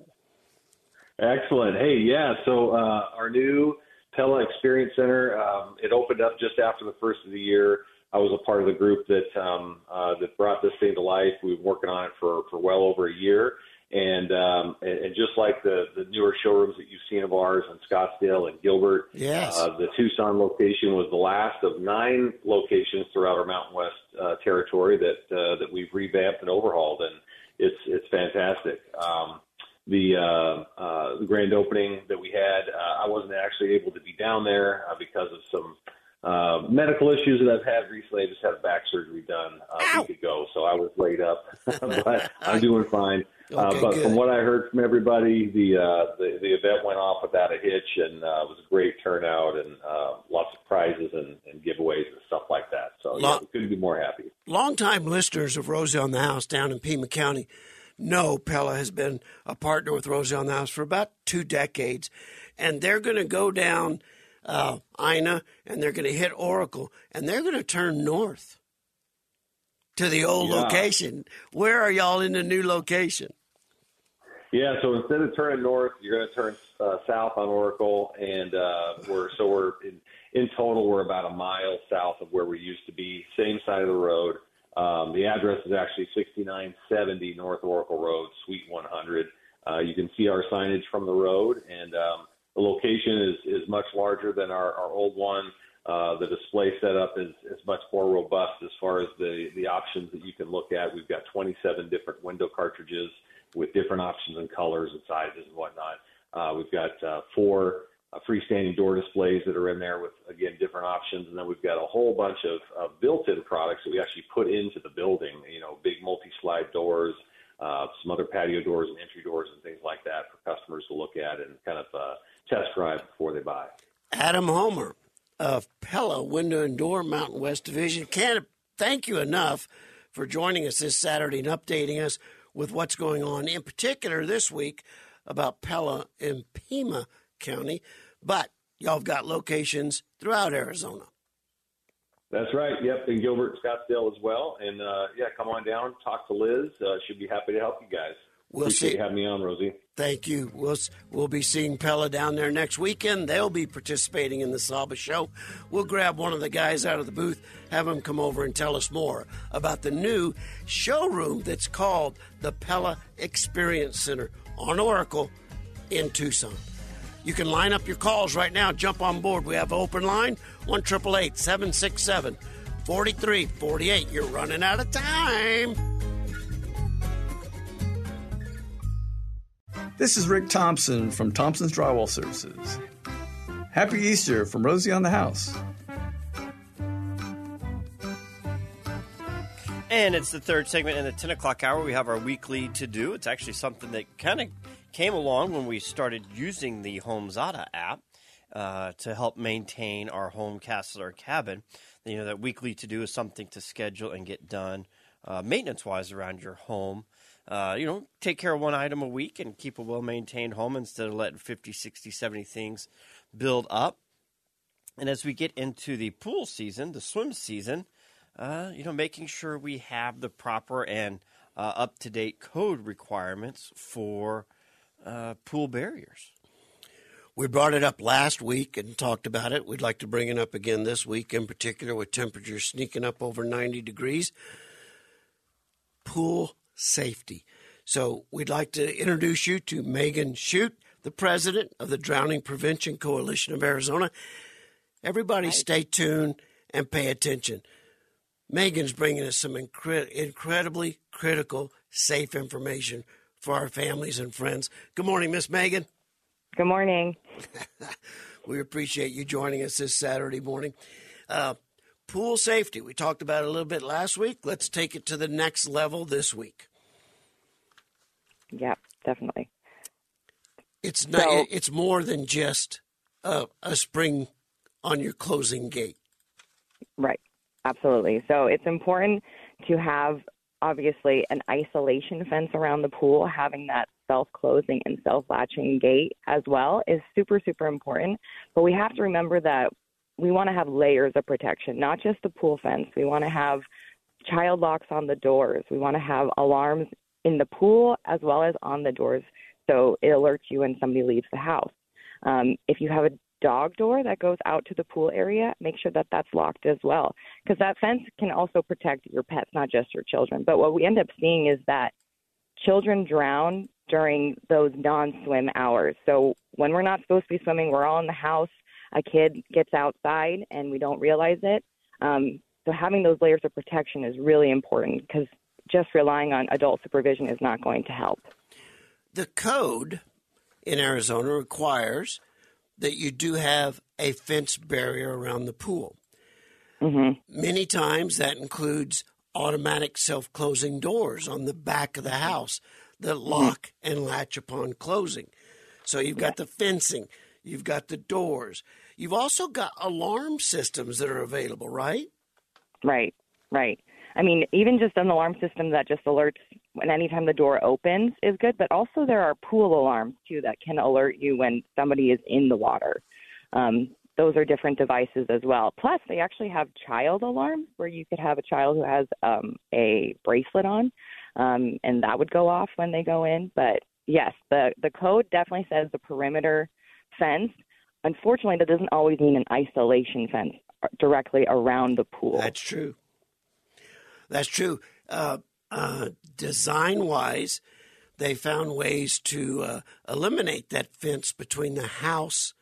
Excellent. 1.21 1.77
Hey, 1.77 1.99
yeah. 1.99 2.33
So 2.47 2.71
uh, 2.71 3.03
our 3.15 3.29
new 3.29 3.77
Pella 4.17 4.43
Experience 4.43 4.93
Center 4.97 5.39
um, 5.39 5.77
it 5.83 5.93
opened 5.93 6.23
up 6.23 6.39
just 6.41 6.59
after 6.59 6.87
the 6.87 6.95
first 6.99 7.19
of 7.27 7.33
the 7.33 7.39
year. 7.39 7.81
I 8.15 8.17
was 8.17 8.33
a 8.33 8.43
part 8.47 8.61
of 8.63 8.67
the 8.67 8.73
group 8.73 9.07
that 9.09 9.39
um, 9.39 9.83
uh, 9.93 10.15
that 10.23 10.35
brought 10.39 10.63
this 10.63 10.73
thing 10.81 10.95
to 10.95 11.01
life. 11.03 11.35
We've 11.43 11.59
been 11.59 11.65
working 11.65 11.91
on 11.91 12.07
it 12.07 12.13
for 12.19 12.45
for 12.51 12.59
well 12.59 12.85
over 12.85 13.09
a 13.09 13.13
year, 13.13 13.55
and 13.95 14.33
um, 14.33 14.77
and, 14.83 14.99
and 15.07 15.15
just 15.15 15.39
like 15.39 15.63
the 15.63 15.85
the 15.97 16.05
newer 16.11 16.37
showrooms 16.43 16.75
that 16.77 16.89
you've 16.91 17.01
seen 17.09 17.23
of 17.23 17.33
ours 17.33 17.65
in 17.71 17.79
Scottsdale 17.89 18.51
and 18.51 18.61
Gilbert, 18.61 19.09
Yes. 19.15 19.57
uh, 19.57 19.77
the 19.79 19.87
Tucson 19.97 20.39
location 20.39 20.95
was 20.95 21.07
the 21.11 21.17
last 21.17 21.63
of 21.63 21.81
nine 21.81 22.33
locations 22.45 23.07
throughout 23.13 23.39
our 23.39 23.45
Mountain 23.45 23.75
West 23.75 23.95
uh, 24.21 24.35
territory 24.43 24.99
that 24.99 25.35
uh, 25.37 25.57
that 25.61 25.73
we've 25.73 25.89
revamped 25.93 26.41
and 26.41 26.51
overhauled, 26.51 27.03
and 27.03 27.15
it's 27.61 27.77
it's 27.87 28.07
fantastic. 28.11 28.81
Um, 29.01 29.41
the 29.87 30.17
uh, 30.17 30.81
uh, 30.81 31.19
the 31.21 31.27
grand 31.27 31.53
opening 31.53 32.01
that 32.09 32.19
we 32.19 32.31
had, 32.33 32.69
uh, 32.75 33.05
I 33.05 33.09
wasn't 33.09 33.35
actually 33.35 33.75
able 33.75 33.93
to 33.93 34.01
be 34.01 34.15
down 34.19 34.43
there 34.43 34.85
uh, 34.91 34.95
because 34.99 35.29
of 35.33 35.39
some 35.53 35.77
uh, 36.25 36.63
medical 36.71 37.11
issues 37.11 37.41
that 37.41 37.51
I've 37.53 37.67
had 37.67 37.91
recently. 37.91 38.23
I 38.23 38.27
just 38.27 38.43
had 38.43 38.61
back 38.63 38.83
surgery 38.91 39.25
done 39.29 39.61
uh, 39.73 39.99
a 39.99 40.01
week 40.01 40.19
ago, 40.19 40.47
so 40.55 40.65
I 40.65 40.75
was 40.75 40.91
laid 40.97 41.21
up, 41.21 41.45
but 41.67 42.31
I'm 42.41 42.61
doing 42.61 42.85
fine. 42.85 43.25
uh, 43.55 43.79
but 43.81 43.93
good. 43.93 44.03
from 44.03 44.15
what 44.15 44.31
I 44.31 44.37
heard 44.37 44.71
from 44.71 44.83
everybody, 44.83 45.51
the 45.51 45.77
uh, 45.77 46.17
the, 46.17 46.39
the 46.41 46.55
event 46.55 46.85
went 46.85 46.99
off 46.99 47.23
without 47.23 47.53
a 47.53 47.59
hitch, 47.59 47.99
and 47.99 48.25
uh, 48.25 48.27
it 48.27 48.49
was 48.49 48.59
a 48.65 48.69
great 48.71 48.95
turnout, 49.03 49.57
and 49.57 49.77
uh, 49.87 50.15
lots 50.31 50.49
of 50.59 50.67
prizes 50.67 51.11
and, 51.13 51.37
and 51.53 51.63
giveaways 51.63 52.07
and 52.07 52.21
stuff 52.27 52.45
like 52.49 52.71
that. 52.71 52.93
So 53.03 53.19
yeah, 53.19 53.27
Lot- 53.27 53.53
couldn't 53.53 53.69
be 53.69 53.77
more 53.77 54.01
happy. 54.01 54.31
Longtime 54.47 55.05
listeners 55.05 55.59
of 55.59 55.69
Rosie 55.69 55.99
on 55.99 56.11
the 56.11 56.21
House 56.21 56.47
down 56.47 56.73
in 56.73 56.79
Pima 56.79 57.07
County 57.07 57.49
know 57.99 58.39
Pella 58.39 58.77
has 58.77 58.91
been 58.91 59.21
a 59.47 59.55
partner 59.55 59.93
with 59.93 60.07
Rosie 60.07 60.35
on 60.35 60.47
the 60.47 60.53
House 60.53 60.71
for 60.71 60.83
about 60.83 61.11
two 61.27 61.45
decades, 61.45 62.11
and 62.59 62.81
they're 62.81 63.01
going 63.01 63.17
to 63.17 63.25
go 63.25 63.51
down 63.51 64.01
uh, 64.45 64.79
Ina 65.01 65.43
and 65.67 65.83
they're 65.83 65.93
going 65.93 66.11
to 66.11 66.13
hit 66.13 66.33
Oracle, 66.37 66.93
and 67.13 67.29
they're 67.29 67.43
going 67.43 67.55
to 67.55 67.65
turn 67.65 68.05
north 68.05 68.59
to 69.97 70.09
the 70.09 70.25
old 70.25 70.51
Yeah. 70.51 70.57
location. 70.63 71.25
Where 71.53 71.81
are 71.83 71.91
y'all 71.91 72.21
in 72.21 72.33
the 72.33 72.43
new 72.43 72.63
location? 72.63 73.33
Yeah, 74.53 74.75
so 74.83 74.95
instead 74.95 75.21
of 75.21 75.35
turning 75.35 75.63
north, 75.65 75.93
you're 76.01 76.17
going 76.17 76.29
to 76.29 76.35
turn 76.35 76.57
uh, 76.79 76.99
south 77.09 77.33
on 77.37 77.49
Oracle, 77.49 78.15
and 78.21 78.55
uh, 78.55 78.93
we're 79.09 79.29
so 79.37 79.49
we're 79.49 79.73
in, 79.83 80.01
in 80.35 80.49
total 80.57 80.89
we're 80.89 81.05
about 81.05 81.25
a 81.25 81.35
mile 81.35 81.79
south 81.91 82.17
of 82.21 82.29
where 82.31 82.45
we 82.45 82.61
used 82.61 82.87
to 82.87 82.93
be, 82.93 83.25
same 83.37 83.59
side 83.67 83.83
of 83.83 83.89
the 83.89 83.95
road. 83.95 84.37
Um, 84.77 85.13
the 85.13 85.27
address 85.27 85.59
is 85.67 85.73
actually 85.73 86.09
6970 86.15 87.35
North 87.37 87.65
Oracle 87.65 88.01
Road, 88.01 88.29
Suite 88.45 88.63
100. 88.69 89.27
Uh, 89.67 89.79
you 89.79 89.95
can 89.95 90.09
see 90.17 90.29
our 90.29 90.45
signage 90.53 90.83
from 90.91 91.05
the 91.07 91.13
road, 91.13 91.63
and 91.69 91.95
um, 91.95 92.27
the 92.55 92.63
location 92.63 93.23
is 93.23 93.63
is 93.63 93.69
much 93.69 93.87
larger 93.95 94.33
than 94.33 94.51
our, 94.51 94.73
our 94.75 94.91
old 94.91 95.17
one. 95.17 95.51
Uh, 95.87 96.19
the 96.19 96.27
display 96.27 96.73
setup 96.81 97.13
is, 97.19 97.35
is 97.45 97.61
much 97.67 97.81
more 97.93 98.11
robust 98.11 98.55
as 98.63 98.71
far 98.81 99.03
as 99.03 99.09
the, 99.19 99.49
the 99.55 99.67
options 99.67 100.11
that 100.13 100.25
you 100.25 100.33
can 100.33 100.51
look 100.51 100.73
at. 100.73 100.95
We've 100.95 101.07
got 101.09 101.23
27 101.31 101.91
different 101.91 102.25
window 102.25 102.49
cartridges 102.49 103.11
with 103.55 103.71
different 103.75 104.01
options 104.01 104.39
and 104.39 104.51
colors 104.51 104.91
and 104.93 105.03
sizes 105.07 105.45
and 105.47 105.55
whatnot. 105.55 106.01
Uh, 106.33 106.55
we've 106.57 106.73
got 106.73 106.91
uh, 107.07 107.21
four 107.35 107.83
uh, 108.15 108.19
freestanding 108.27 108.75
door 108.77 108.97
displays 108.97 109.43
that 109.45 109.57
are 109.57 109.69
in 109.69 109.79
there 109.79 110.01
with, 110.01 110.13
again, 110.31 110.57
different 110.59 110.87
options. 110.87 111.29
And 111.29 111.37
then 111.37 111.47
we've 111.47 111.63
got 111.63 111.77
a 111.77 111.87
whole 111.87 112.15
bunch 112.15 112.39
of, 112.45 112.61
of 112.79 113.01
built-in 113.01 113.43
products 113.43 113.83
that 113.85 113.93
we 113.93 114.01
actually 114.01 114.25
put 114.33 114.49
into 114.49 114.81
the 114.83 114.91
building, 114.91 115.35
you 115.53 115.61
know, 115.61 115.79
big 115.85 116.03
multi-slide 116.03 116.73
doors, 116.73 117.15
uh, 117.61 117.87
some 118.03 118.11
other 118.11 118.25
patio 118.25 118.63
doors 118.63 118.89
and 118.89 118.99
entry 118.99 119.23
doors 119.23 119.49
and 119.53 119.63
things 119.63 119.79
like 119.85 120.03
that 120.05 120.33
for 120.33 120.39
customers 120.49 120.85
to 120.89 120.95
look 120.95 121.17
at 121.17 121.41
and 121.41 121.55
kind 121.65 121.79
of 121.79 121.87
uh, 121.95 122.15
test 122.49 122.69
drive 122.75 123.01
before 123.11 123.33
they 123.33 123.41
buy. 123.41 123.67
Adam 124.13 124.47
Homer 124.47 124.97
of 125.39 125.67
Pella 125.81 126.23
Window 126.23 126.63
and 126.63 126.79
Door 126.79 127.05
Mountain 127.05 127.41
West 127.41 127.65
Division. 127.65 128.07
Can't 128.07 128.47
thank 128.79 129.09
you 129.09 129.19
enough 129.19 129.69
for 130.13 130.27
joining 130.27 130.67
us 130.67 130.79
this 130.79 130.97
Saturday 130.97 131.41
and 131.41 131.49
updating 131.49 132.03
us 132.03 132.19
with 132.53 132.71
what's 132.71 132.95
going 132.95 133.23
on, 133.23 133.49
in 133.49 133.63
particular 133.63 134.25
this 134.25 134.51
week 134.51 134.85
about 135.27 135.61
Pella 135.61 136.07
and 136.21 136.45
Pima 136.53 137.07
County. 137.41 137.83
But 138.23 138.51
y'all 138.79 138.95
have 138.95 139.05
got 139.05 139.27
locations 139.27 140.03
throughout 140.21 140.55
Arizona. 140.55 141.05
That's 142.31 142.53
right. 142.55 142.75
Yep, 142.83 143.09
in 143.09 143.21
Gilbert, 143.21 143.59
Scottsdale 143.65 144.11
as 144.11 144.21
well. 144.23 144.57
And 144.61 144.81
uh, 144.81 145.07
yeah, 145.17 145.27
come 145.37 145.49
on 145.49 145.65
down, 145.65 145.95
talk 146.03 146.27
to 146.29 146.35
Liz. 146.35 146.71
Uh, 146.81 146.97
she'd 147.07 147.19
be 147.19 147.29
happy 147.29 147.53
to 147.53 147.61
help 147.61 147.77
you 147.81 147.87
guys. 147.97 148.15
We'll 148.55 148.67
Appreciate 148.67 148.91
see. 148.91 148.97
you 148.97 149.03
having 149.03 149.17
me 149.17 149.27
on, 149.27 149.43
Rosie. 149.43 149.73
Thank 149.97 150.29
you. 150.29 150.53
We'll, 150.55 150.77
we'll 151.11 151.27
be 151.27 151.43
seeing 151.43 151.77
Pella 151.77 152.09
down 152.09 152.37
there 152.37 152.53
next 152.53 152.79
weekend. 152.79 153.29
They'll 153.29 153.51
be 153.51 153.67
participating 153.67 154.43
in 154.43 154.53
the 154.53 154.59
SAHBA 154.59 154.95
show. 154.95 155.29
We'll 155.73 155.85
grab 155.85 156.19
one 156.19 156.33
of 156.33 156.39
the 156.39 156.49
guys 156.49 156.87
out 156.87 157.01
of 157.01 157.07
the 157.07 157.13
booth, 157.13 157.45
have 157.73 157.89
him 157.89 158.01
come 158.01 158.21
over 158.21 158.45
and 158.45 158.55
tell 158.55 158.77
us 158.77 158.93
more 158.93 159.27
about 159.51 159.83
the 159.83 159.91
new 159.91 160.35
showroom 160.67 161.43
that's 161.43 161.67
called 161.67 162.17
the 162.43 162.53
Pella 162.53 162.99
Experience 163.19 163.99
Center 163.99 164.31
on 164.57 164.79
Oracle 164.79 165.33
in 165.91 166.11
Tucson. 166.11 166.55
You 167.25 167.33
can 167.33 167.51
line 167.51 167.73
up 167.73 167.89
your 167.89 167.97
calls 167.97 168.37
right 168.37 168.53
now. 168.53 168.71
Jump 168.71 169.03
on 169.03 169.21
board. 169.21 169.45
We 169.45 169.57
have 169.57 169.73
an 169.73 169.79
open 169.79 170.05
line 170.05 170.37
1 170.67 170.85
767 170.87 172.37
4348. 172.87 174.13
You're 174.13 174.27
running 174.27 174.63
out 174.63 174.79
of 174.79 174.93
time. 174.93 175.94
This 179.97 180.17
is 180.17 180.27
Rick 180.27 180.49
Thompson 180.49 181.13
from 181.13 181.31
Thompson's 181.31 181.71
Drywall 181.71 182.09
Services. 182.09 182.81
Happy 183.71 184.01
Easter 184.01 184.45
from 184.45 184.67
Rosie 184.67 184.91
on 184.91 185.03
the 185.03 185.11
House. 185.11 185.57
And 189.91 190.17
it's 190.17 190.33
the 190.33 190.41
third 190.41 190.67
segment 190.67 190.99
in 190.99 191.05
the 191.05 191.13
10 191.13 191.31
o'clock 191.31 191.63
hour. 191.63 191.85
We 191.85 191.93
have 191.93 192.09
our 192.09 192.19
weekly 192.19 192.67
to 192.71 192.89
do. 192.89 193.13
It's 193.13 193.29
actually 193.29 193.53
something 193.53 193.93
that 193.93 194.19
kind 194.19 194.41
of 194.41 194.49
came 194.93 195.15
along 195.15 195.53
when 195.53 195.67
we 195.67 195.79
started 195.79 196.25
using 196.35 196.83
the 196.83 197.01
HomeZada 197.01 197.67
app 197.73 198.01
uh, 198.53 198.95
to 198.99 199.15
help 199.15 199.37
maintain 199.37 200.09
our 200.09 200.31
home 200.31 200.59
castle 200.59 201.03
or 201.03 201.13
cabin. 201.13 201.63
You 202.05 202.17
know, 202.17 202.25
that 202.25 202.41
weekly 202.41 202.75
to 202.75 202.89
do 202.89 203.03
is 203.03 203.15
something 203.15 203.47
to 203.49 203.61
schedule 203.61 204.11
and 204.11 204.27
get 204.27 204.49
done 204.49 204.87
uh, 205.25 205.43
maintenance 205.45 205.85
wise 205.85 206.11
around 206.11 206.43
your 206.43 206.55
home. 206.55 207.05
Uh, 207.47 207.77
you 207.79 207.85
know, 207.85 208.07
take 208.21 208.39
care 208.39 208.55
of 208.55 208.61
one 208.61 208.75
item 208.75 209.03
a 209.03 209.09
week 209.09 209.39
and 209.39 209.59
keep 209.59 209.79
a 209.79 209.83
well 209.83 210.03
maintained 210.03 210.55
home 210.55 210.77
instead 210.77 211.07
of 211.07 211.15
letting 211.15 211.39
50, 211.39 211.73
60, 211.73 212.11
70 212.11 212.45
things 212.45 212.89
build 213.37 213.67
up. 213.69 213.99
And 214.99 215.09
as 215.09 215.25
we 215.25 215.35
get 215.35 215.53
into 215.57 215.97
the 215.97 216.11
pool 216.11 216.47
season, 216.47 216.93
the 216.93 217.01
swim 217.01 217.33
season, 217.33 217.85
uh, 218.39 218.71
you 218.75 218.85
know, 218.85 218.93
making 218.93 219.27
sure 219.27 219.59
we 219.59 219.79
have 219.79 220.21
the 220.21 220.31
proper 220.31 220.87
and 220.87 221.21
uh, 221.57 221.73
up 221.77 221.99
to 222.01 222.11
date 222.11 222.41
code 222.41 222.87
requirements 222.87 223.73
for 223.77 224.47
uh, 225.05 225.35
pool 225.45 225.69
barriers. 225.69 226.33
We 227.37 227.49
brought 227.49 227.75
it 227.75 227.83
up 227.83 228.01
last 228.01 228.41
week 228.41 228.77
and 228.77 228.97
talked 228.97 229.27
about 229.27 229.53
it. 229.53 229.67
We'd 229.67 229.83
like 229.83 229.99
to 229.99 230.07
bring 230.07 230.29
it 230.29 230.39
up 230.39 230.55
again 230.55 230.85
this 230.85 231.05
week, 231.05 231.35
in 231.35 231.49
particular, 231.49 231.95
with 231.95 232.13
temperatures 232.13 232.65
sneaking 232.65 233.05
up 233.05 233.21
over 233.21 233.43
90 233.43 233.83
degrees. 233.83 234.31
Pool 236.05 236.55
safety. 236.75 237.45
So 237.85 238.25
we'd 238.31 238.49
like 238.49 238.73
to 238.73 238.99
introduce 238.99 239.47
you 239.47 239.61
to 239.61 239.83
Meghan 239.83 240.37
Chute, 240.37 240.77
the 241.03 241.11
president 241.11 241.73
of 241.79 241.91
the 241.91 241.99
Drowning 241.99 242.41
Prevention 242.41 242.97
Coalition 242.97 243.53
of 243.55 243.63
Arizona. 243.63 244.11
Everybody, 245.03 245.51
stay 245.51 245.83
tuned 245.83 246.41
and 246.73 246.91
pay 246.91 247.09
attention. 247.09 247.63
Meghan's 248.53 248.93
bringing 248.93 249.23
us 249.23 249.37
some 249.37 249.53
incre- 249.53 250.09
incredibly 250.09 251.01
critical, 251.11 251.73
safe 251.91 252.35
information 252.35 253.05
for 253.39 253.55
our 253.55 253.69
families 253.69 254.19
and 254.19 254.35
friends. 254.35 254.71
Good 254.95 255.07
morning, 255.07 255.31
Miss 255.31 255.49
Meghan. 255.49 255.87
Good 256.57 256.67
morning. 256.67 257.17
we 258.47 258.61
appreciate 258.61 259.13
you 259.13 259.25
joining 259.25 259.63
us 259.63 259.77
this 259.77 259.95
Saturday 259.95 260.41
morning. 260.41 260.73
Uh, 261.29 261.55
pool 262.07 262.37
safety, 262.37 262.81
we 262.81 262.95
talked 262.95 263.23
about 263.23 263.45
it 263.45 263.47
a 263.49 263.51
little 263.51 263.65
bit 263.65 263.83
last 263.83 264.17
week. 264.17 264.39
Let's 264.45 264.69
take 264.69 264.95
it 264.95 265.07
to 265.07 265.17
the 265.17 265.29
next 265.29 265.69
level 265.69 266.05
this 266.05 266.33
week. 266.35 266.69
Yeah, 268.51 268.75
definitely. 269.05 269.49
It's 270.83 271.09
not. 271.09 271.23
So- 271.23 271.47
it's 271.51 271.71
more 271.71 272.03
than 272.03 272.27
just 272.27 272.81
a, 273.23 273.47
a 273.63 273.77
spring 273.77 274.29
on 274.83 275.01
your 275.01 275.13
closing 275.13 275.69
gate. 275.71 275.97
Right. 276.97 277.21
Absolutely. 277.65 278.23
So 278.29 278.47
it's 278.47 278.67
important 278.67 279.23
to 279.69 279.79
have 279.79 280.21
obviously 280.61 281.25
an 281.31 281.41
isolation 281.51 282.25
fence 282.29 282.51
around 282.55 282.83
the 282.83 282.91
pool. 282.91 283.27
Having 283.27 283.67
that 283.69 283.89
self 284.07 284.29
closing 284.35 284.81
and 284.85 284.99
self 285.03 285.25
latching 285.31 285.79
gate 285.79 286.13
as 286.27 286.43
well 286.47 286.83
is 286.87 287.01
super, 287.15 287.41
super 287.45 287.67
important. 287.67 288.21
But 288.55 288.63
we 288.63 288.73
have 288.75 288.95
to 288.97 289.03
remember 289.03 289.41
that 289.41 289.71
we 290.17 290.31
want 290.31 290.49
to 290.49 290.55
have 290.55 290.69
layers 290.69 291.13
of 291.17 291.27
protection, 291.27 291.79
not 291.79 292.01
just 292.01 292.19
the 292.23 292.31
pool 292.31 292.59
fence. 292.63 292.87
We 292.97 293.05
want 293.05 293.25
to 293.25 293.31
have 293.31 293.61
child 294.27 294.61
locks 294.61 294.87
on 294.91 295.07
the 295.07 295.17
doors. 295.17 295.65
We 295.71 295.79
want 295.79 295.97
to 295.97 296.01
have 296.01 296.29
alarms 296.39 296.87
in 297.25 297.39
the 297.39 297.47
pool 297.47 297.97
as 298.07 298.21
well 298.23 298.43
as 298.43 298.55
on 298.63 298.83
the 298.83 298.93
doors 298.93 299.23
so 299.69 299.97
it 300.03 300.09
alerts 300.09 300.51
you 300.51 300.61
when 300.61 300.77
somebody 300.79 301.03
leaves 301.03 301.27
the 301.33 301.39
house. 301.39 301.73
Um, 302.25 302.57
if 302.69 302.81
you 302.81 302.89
have 302.89 303.05
a 303.05 303.11
dog 303.41 303.75
door 303.77 304.03
that 304.03 304.19
goes 304.19 304.39
out 304.47 304.65
to 304.67 304.75
the 304.75 304.85
pool 304.85 305.11
area, 305.13 305.53
make 305.61 305.79
sure 305.79 305.93
that 305.93 306.07
that's 306.11 306.29
locked 306.33 306.67
as 306.67 306.79
well. 306.83 307.15
Because 307.45 307.59
that 307.59 307.79
fence 307.79 308.01
can 308.19 308.31
also 308.31 308.63
protect 308.63 309.07
your 309.07 309.23
pets, 309.23 309.51
not 309.55 309.71
just 309.71 309.93
your 309.93 310.05
children. 310.09 310.45
But 310.47 310.59
what 310.59 310.75
we 310.75 310.85
end 310.85 310.99
up 310.99 311.07
seeing 311.21 311.47
is 311.49 311.59
that 311.67 311.93
children 312.65 313.05
drown 313.05 313.69
during 313.89 314.35
those 314.49 314.73
non 314.77 315.13
swim 315.25 315.51
hours. 315.55 315.95
So 316.07 316.35
when 316.53 316.73
we're 316.73 316.83
not 316.83 317.01
supposed 317.03 317.27
to 317.29 317.39
be 317.39 317.45
swimming, 317.45 317.71
we're 317.71 317.85
all 317.85 318.01
in 318.01 318.07
the 318.07 318.13
house. 318.13 318.49
A 318.95 319.03
kid 319.03 319.43
gets 319.53 319.73
outside 319.75 320.45
and 320.51 320.71
we 320.71 320.79
don't 320.79 321.01
realize 321.01 321.39
it. 321.43 321.65
Um, 322.01 322.41
so 322.65 322.73
having 322.73 323.03
those 323.03 323.19
layers 323.21 323.41
of 323.45 323.55
protection 323.55 324.05
is 324.05 324.17
really 324.19 324.51
important 324.51 325.03
because 325.07 325.27
just 325.71 325.89
relying 325.95 326.33
on 326.33 326.47
adult 326.51 326.81
supervision 326.83 327.29
is 327.29 327.39
not 327.41 327.61
going 327.61 327.85
to 327.85 327.93
help. 327.93 328.21
The 329.13 329.27
code 329.27 330.01
in 330.67 330.79
Arizona 330.79 331.31
requires 331.31 332.21
that 332.79 332.97
you 332.97 333.11
do 333.11 333.35
have 333.35 333.81
a 333.99 334.13
fence 334.13 334.57
barrier 334.57 335.17
around 335.17 335.45
the 335.45 335.53
pool. 335.53 335.97
Mm-hmm. 336.81 337.41
Many 337.41 337.67
times 337.67 338.19
that 338.19 338.37
includes 338.37 339.05
automatic 339.35 339.97
self 339.97 340.33
closing 340.33 340.81
doors 340.81 341.29
on 341.29 341.45
the 341.45 341.55
back 341.55 341.97
of 341.97 342.05
the 342.05 342.11
house 342.11 342.61
that 343.01 343.17
lock 343.17 343.73
and 343.83 344.05
latch 344.05 344.37
upon 344.37 344.75
closing. 344.75 345.29
So 345.85 346.01
you've 346.01 346.19
got 346.19 346.37
the 346.37 346.47
fencing, 346.47 347.09
you've 347.43 347.65
got 347.65 347.89
the 347.89 347.97
doors, 347.97 348.63
you've 348.97 349.13
also 349.13 349.49
got 349.49 349.73
alarm 349.81 350.39
systems 350.41 350.99
that 350.99 351.09
are 351.09 351.23
available, 351.23 351.69
right? 351.69 352.07
Right, 352.83 353.15
right. 353.51 353.79
I 354.17 354.23
mean, 354.23 354.45
even 354.53 354.79
just 354.79 354.97
an 354.97 355.09
alarm 355.09 355.35
system 355.41 355.71
that 355.71 355.89
just 355.89 356.05
alerts 356.05 356.37
when 356.75 356.91
anytime 356.91 357.27
the 357.27 357.33
door 357.33 357.63
opens 357.65 358.13
is 358.23 358.37
good, 358.41 358.57
but 358.59 358.71
also 358.71 359.05
there 359.07 359.23
are 359.23 359.35
pool 359.35 359.79
alarms 359.79 360.15
too 360.29 360.41
that 360.43 360.57
can 360.65 360.79
alert 360.79 361.17
you 361.19 361.37
when 361.37 361.63
somebody 361.77 362.11
is 362.11 362.21
in 362.27 362.49
the 362.49 362.57
water. 362.57 363.03
Um, 363.53 363.91
those 364.17 364.37
are 364.37 364.45
different 364.45 364.79
devices 364.79 365.27
as 365.29 365.41
well. 365.45 365.75
Plus, 365.81 366.01
they 366.09 366.19
actually 366.19 366.49
have 366.49 366.69
child 366.87 367.23
alarms 367.23 367.67
where 367.77 367.89
you 367.89 368.05
could 368.07 368.21
have 368.21 368.39
a 368.39 368.43
child 368.43 368.77
who 368.77 368.85
has 368.85 369.07
um, 369.23 369.57
a 369.73 370.15
bracelet 370.25 370.65
on, 370.65 370.93
um, 371.37 371.77
and 371.83 372.03
that 372.03 372.19
would 372.19 372.31
go 372.31 372.49
off 372.49 372.71
when 372.77 372.93
they 372.93 373.03
go 373.03 373.25
in. 373.25 373.51
But 373.57 373.81
yes, 374.07 374.33
the 374.51 374.73
the 374.83 374.91
code 374.91 375.27
definitely 375.31 375.67
says 375.69 375.89
the 375.91 375.99
perimeter 375.99 376.69
fence. 377.19 377.51
Unfortunately, 378.05 378.57
that 378.59 378.69
doesn't 378.69 378.91
always 378.93 379.19
mean 379.19 379.37
an 379.37 379.45
isolation 379.51 380.29
fence 380.29 380.55
directly 380.99 381.47
around 381.49 381.97
the 381.99 382.05
pool. 382.05 382.39
That's 382.39 382.61
true. 382.61 382.95
That's 384.29 384.49
true. 384.49 384.81
Uh, 385.09 385.39
uh, 385.71 386.11
design 386.37 387.07
wise, 387.07 387.61
they 388.19 388.35
found 388.35 388.77
ways 388.77 389.19
to 389.21 389.63
uh, 389.63 389.81
eliminate 390.09 390.71
that 390.71 390.95
fence 390.95 391.33
between 391.33 391.75
the 391.75 391.87
house 391.87 392.53